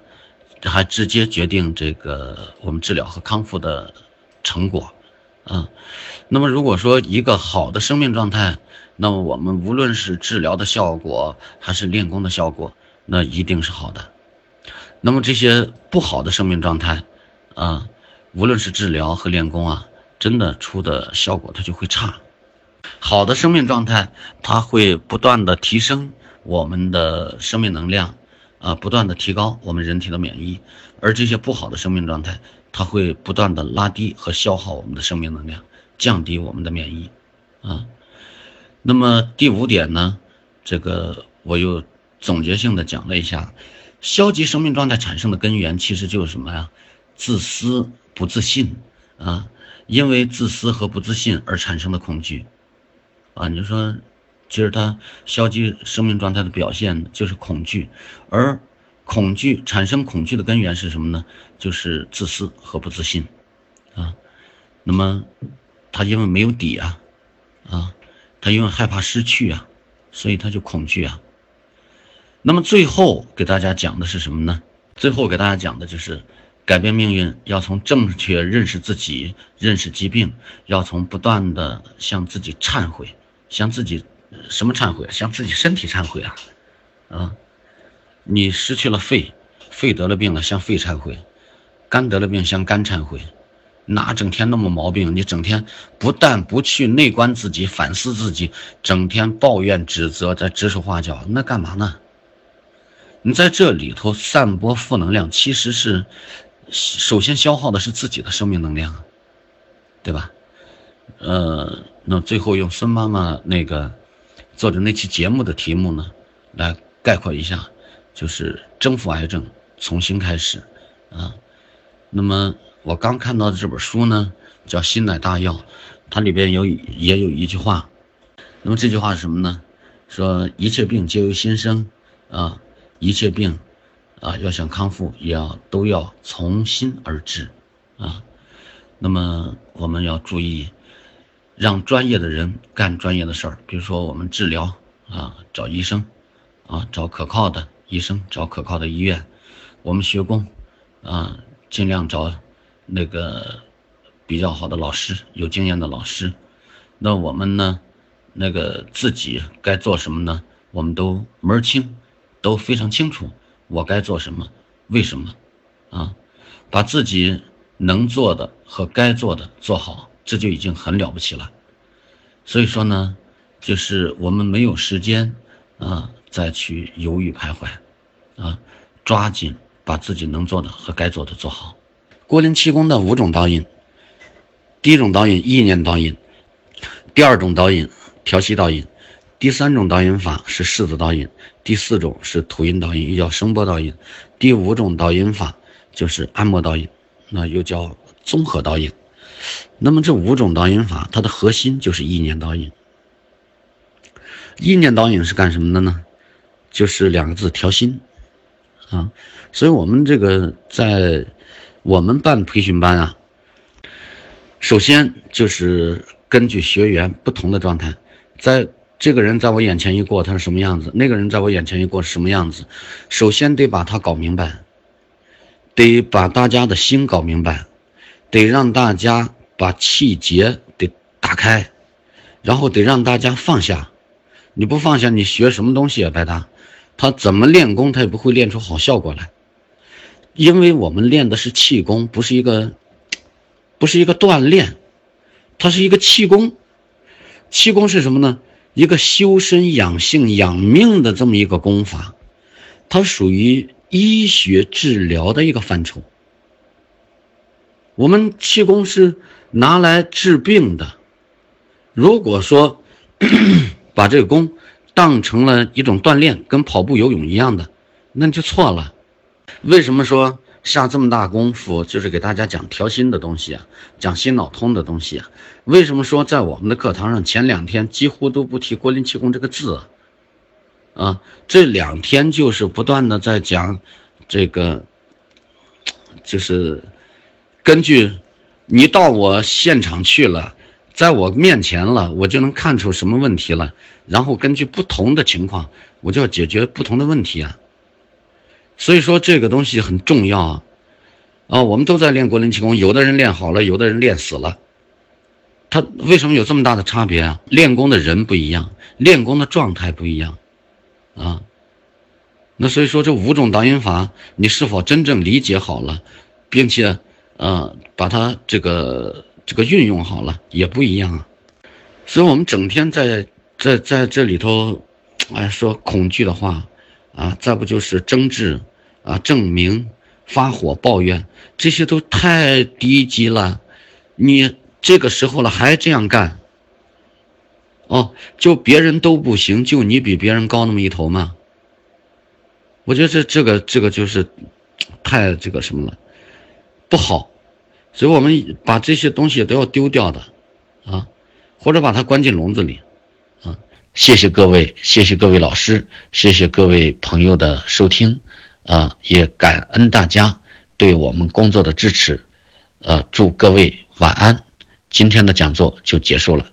[0.63, 3.95] 还直接决定这个我们治疗和康复的
[4.43, 4.93] 成果，
[5.43, 5.67] 啊，
[6.29, 8.59] 那么如果说一个好的生命状态，
[8.95, 12.75] 那么我们无论是治疗的效果还是练功的效果，
[13.07, 14.10] 那一定是好的。
[15.01, 17.03] 那么这些不好的生命状态，
[17.55, 17.87] 啊，
[18.33, 19.87] 无论是治疗和练功啊，
[20.19, 22.19] 真的出的效果它就会差。
[22.99, 28.15] 好的生命状态，它会不断的提升我们的生命能量。
[28.63, 30.59] 啊，不断的提高我们人体的免疫，
[30.99, 32.39] 而这些不好的生命状态，
[32.71, 35.63] 它会不断的拉低和消耗我们的生命能量，
[35.97, 37.09] 降低我们的免疫，
[37.63, 37.87] 啊，
[38.83, 40.19] 那么第五点呢，
[40.63, 41.83] 这个我又
[42.19, 43.51] 总结性的讲了一下，
[44.01, 46.69] 消极生命状态产生的根源其实就是什么呀？
[47.15, 48.75] 自私不自信
[49.17, 49.47] 啊，
[49.87, 52.45] 因为自私和不自信而产生的恐惧，
[53.35, 53.95] 啊，你就说。
[54.49, 57.87] 其实他消极生命状态的表现就是恐惧，
[58.29, 58.59] 而
[59.05, 61.23] 恐惧产生恐惧的根源是什么呢？
[61.57, 63.25] 就是自私和不自信，
[63.95, 64.13] 啊，
[64.83, 65.23] 那么
[65.93, 66.99] 他因为没有底啊，
[67.69, 67.93] 啊，
[68.41, 69.65] 他因为害怕失去啊，
[70.11, 71.21] 所以他就恐惧啊。
[72.41, 74.61] 那么最后给大家讲的是什么呢？
[74.95, 76.21] 最后给大家讲的就是
[76.65, 80.33] 改变命运要从正确认识自己、认识疾病，
[80.65, 83.15] 要从不断的向自己忏悔，
[83.49, 84.03] 向自己。
[84.47, 85.05] 什么忏悔？
[85.11, 86.35] 向自己身体忏悔啊！
[87.09, 87.35] 啊，
[88.23, 89.33] 你失去了肺，
[89.69, 91.15] 肺得了病了，向肺忏悔；
[91.89, 93.19] 肝得了病，向肝忏悔。
[93.83, 95.13] 哪整天那么毛病？
[95.13, 95.65] 你整天
[95.99, 101.97] 不但不去内观自己、反思自己，整天抱怨、指责，在指手画脚，那干嘛呢？
[103.21, 106.05] 你在这里头散播负能量，其实是
[106.69, 109.03] 首先消耗的是自己的生命能量，
[110.03, 110.31] 对吧？
[111.19, 113.91] 呃，那最后用孙妈妈那个。
[114.57, 116.11] 做的那期节目的题目呢，
[116.53, 117.67] 来概括一下，
[118.13, 119.43] 就是征服癌症，
[119.77, 120.61] 重新开始，
[121.09, 121.33] 啊，
[122.11, 122.53] 那么
[122.83, 124.31] 我刚看到的这本书呢，
[124.67, 125.53] 叫《心乃大药》，
[126.11, 127.89] 它里边有也有一句话，
[128.61, 129.61] 那么这句话是什么呢？
[130.07, 131.89] 说一切病皆由心生，
[132.29, 132.61] 啊，
[133.01, 133.57] 一切病，
[134.21, 137.49] 啊，要想康复，也要都要从心而治，
[137.97, 138.21] 啊，
[138.99, 140.69] 那么我们要注意。
[141.55, 144.73] 让专业的人干专业的事儿，比如说我们治疗
[145.07, 146.03] 啊，找医生，
[146.65, 149.23] 啊，找可靠的医生，找可靠的医院。
[149.83, 150.47] 我们学工，
[151.03, 151.37] 啊，
[151.69, 152.33] 尽量找
[152.87, 153.59] 那个
[154.25, 156.33] 比较好的老师，有经验的老师。
[156.97, 157.79] 那我们呢，
[158.33, 160.41] 那个自己该做什么呢？
[160.71, 161.95] 我们都门儿清，
[162.41, 163.29] 都非常清楚，
[163.67, 164.47] 我该做什么，
[164.87, 165.35] 为什么，
[165.89, 166.13] 啊，
[166.69, 167.41] 把自己
[167.77, 170.07] 能做的和该做的做好。
[170.23, 171.51] 这就已经很了不起了，
[172.45, 173.17] 所以说呢，
[173.59, 175.35] 就是我们没有时间
[175.79, 177.67] 啊，再去犹豫徘徊，
[178.41, 178.57] 啊，
[179.03, 181.75] 抓紧把自己能做的和该做的做好。
[182.27, 183.65] 郭林气功的五种导引，
[184.79, 186.15] 第一种导引意念导引，
[187.15, 187.89] 第二种导引
[188.23, 188.85] 调息导引，
[189.41, 191.27] 第三种导引法是式子导引，
[191.63, 193.91] 第四种是图音导引，又叫声波导引，
[194.37, 195.57] 第五种导引法
[195.91, 196.87] 就是按摩导引，
[197.29, 198.91] 那又叫综合导引。
[199.79, 202.71] 那么这五种导引法，它的核心就是意念导引。
[204.59, 206.05] 意念导引是干什么的呢？
[206.69, 207.99] 就是两个字：调心。
[208.91, 209.11] 啊，
[209.51, 211.25] 所以我们这个在
[211.81, 213.17] 我们办培训班啊，
[214.59, 217.95] 首先就是根据学员不同的状态，
[218.37, 218.67] 在
[219.01, 222.65] 这个人在我眼前一过，他是什么样子；那个人在我眼前一过是什么样子。
[223.09, 224.59] 首先得把他搞明白，
[225.75, 227.65] 得把大家的心搞明白，
[228.29, 229.33] 得让大家。
[229.57, 231.69] 把气节得打开，
[232.41, 233.91] 然后得让大家放下。
[234.55, 236.47] 你不放下，你学什么东西也白搭。
[236.97, 239.29] 他怎么练功，他也不会练出好效果来。
[240.33, 242.71] 因为我们练的是气功，不是一个，
[243.77, 244.77] 不是一个锻炼，
[245.59, 246.53] 它是一个气功。
[247.51, 248.39] 气功是什么呢？
[248.73, 252.15] 一个修身养性养命的这么一个功法，
[252.89, 256.01] 它属于医学治疗的一个范畴。
[257.95, 259.17] 我们气功是。
[259.53, 260.93] 拿来治病的，
[261.93, 262.81] 如果说
[263.93, 264.53] 把这个功
[264.93, 267.69] 当成了一种锻炼，跟跑步、游泳一样的，
[268.13, 268.93] 那就错了。
[269.61, 273.65] 为什么说下这么大功夫就是给大家讲调心的东西啊，
[273.99, 275.29] 讲心脑通的东西啊？
[275.65, 279.79] 为什么说在我们的课堂上前两天几乎都不提郭林气功这个字？
[280.93, 283.79] 啊，这两天就是不断的在讲
[284.27, 284.83] 这个，
[286.23, 286.83] 就是
[287.63, 288.11] 根据。
[288.73, 290.55] 你到我现场去了，
[290.93, 293.73] 在我面前了，我就能看出什么问题了，
[294.05, 297.57] 然后根据不同的情况，我就要解决不同的问题啊。
[298.81, 300.63] 所以说这个东西很重要啊。
[301.47, 304.57] 啊，我们都在练国林气功，有的人练好了，有的人练死了。
[305.69, 307.39] 他为什么有这么大的差别啊？
[307.45, 310.35] 练功的人不一样，练功的状态不一样，
[311.15, 311.41] 啊。
[312.57, 316.01] 那所以说这五种导引法，你是否真正理解好了，
[316.49, 316.97] 并且，
[317.37, 321.27] 呃，把它这个这个运用好了，也不一样啊。
[322.07, 323.27] 所以我们整天在
[323.59, 324.81] 在在这里头，
[325.33, 326.65] 哎，说恐惧的话，
[327.13, 328.59] 啊，再不就是争执，
[329.03, 329.89] 啊，证明。
[330.27, 331.25] 发火抱怨，
[331.57, 333.59] 这些都太低级了。
[334.15, 336.39] 你这个时候了还这样干？
[337.87, 341.35] 哦，就别人都不行，就你比别人高那么一头吗？
[342.85, 344.25] 我觉得这这个这个就是
[345.03, 345.97] 太这个什么了，
[346.87, 347.29] 不好。
[347.91, 350.23] 所以我们把这些东西都要丢掉的
[350.85, 351.07] 啊，
[351.59, 352.79] 或者把它关进笼子里
[353.43, 353.57] 啊。
[353.93, 358.21] 谢谢各位，谢谢各位老师，谢谢各位朋友的收听。
[358.65, 360.39] 啊，也感恩大家
[360.77, 362.23] 对我们工作的支持，
[362.79, 364.43] 呃，祝各位晚安。
[364.89, 366.51] 今天的讲座就结束了。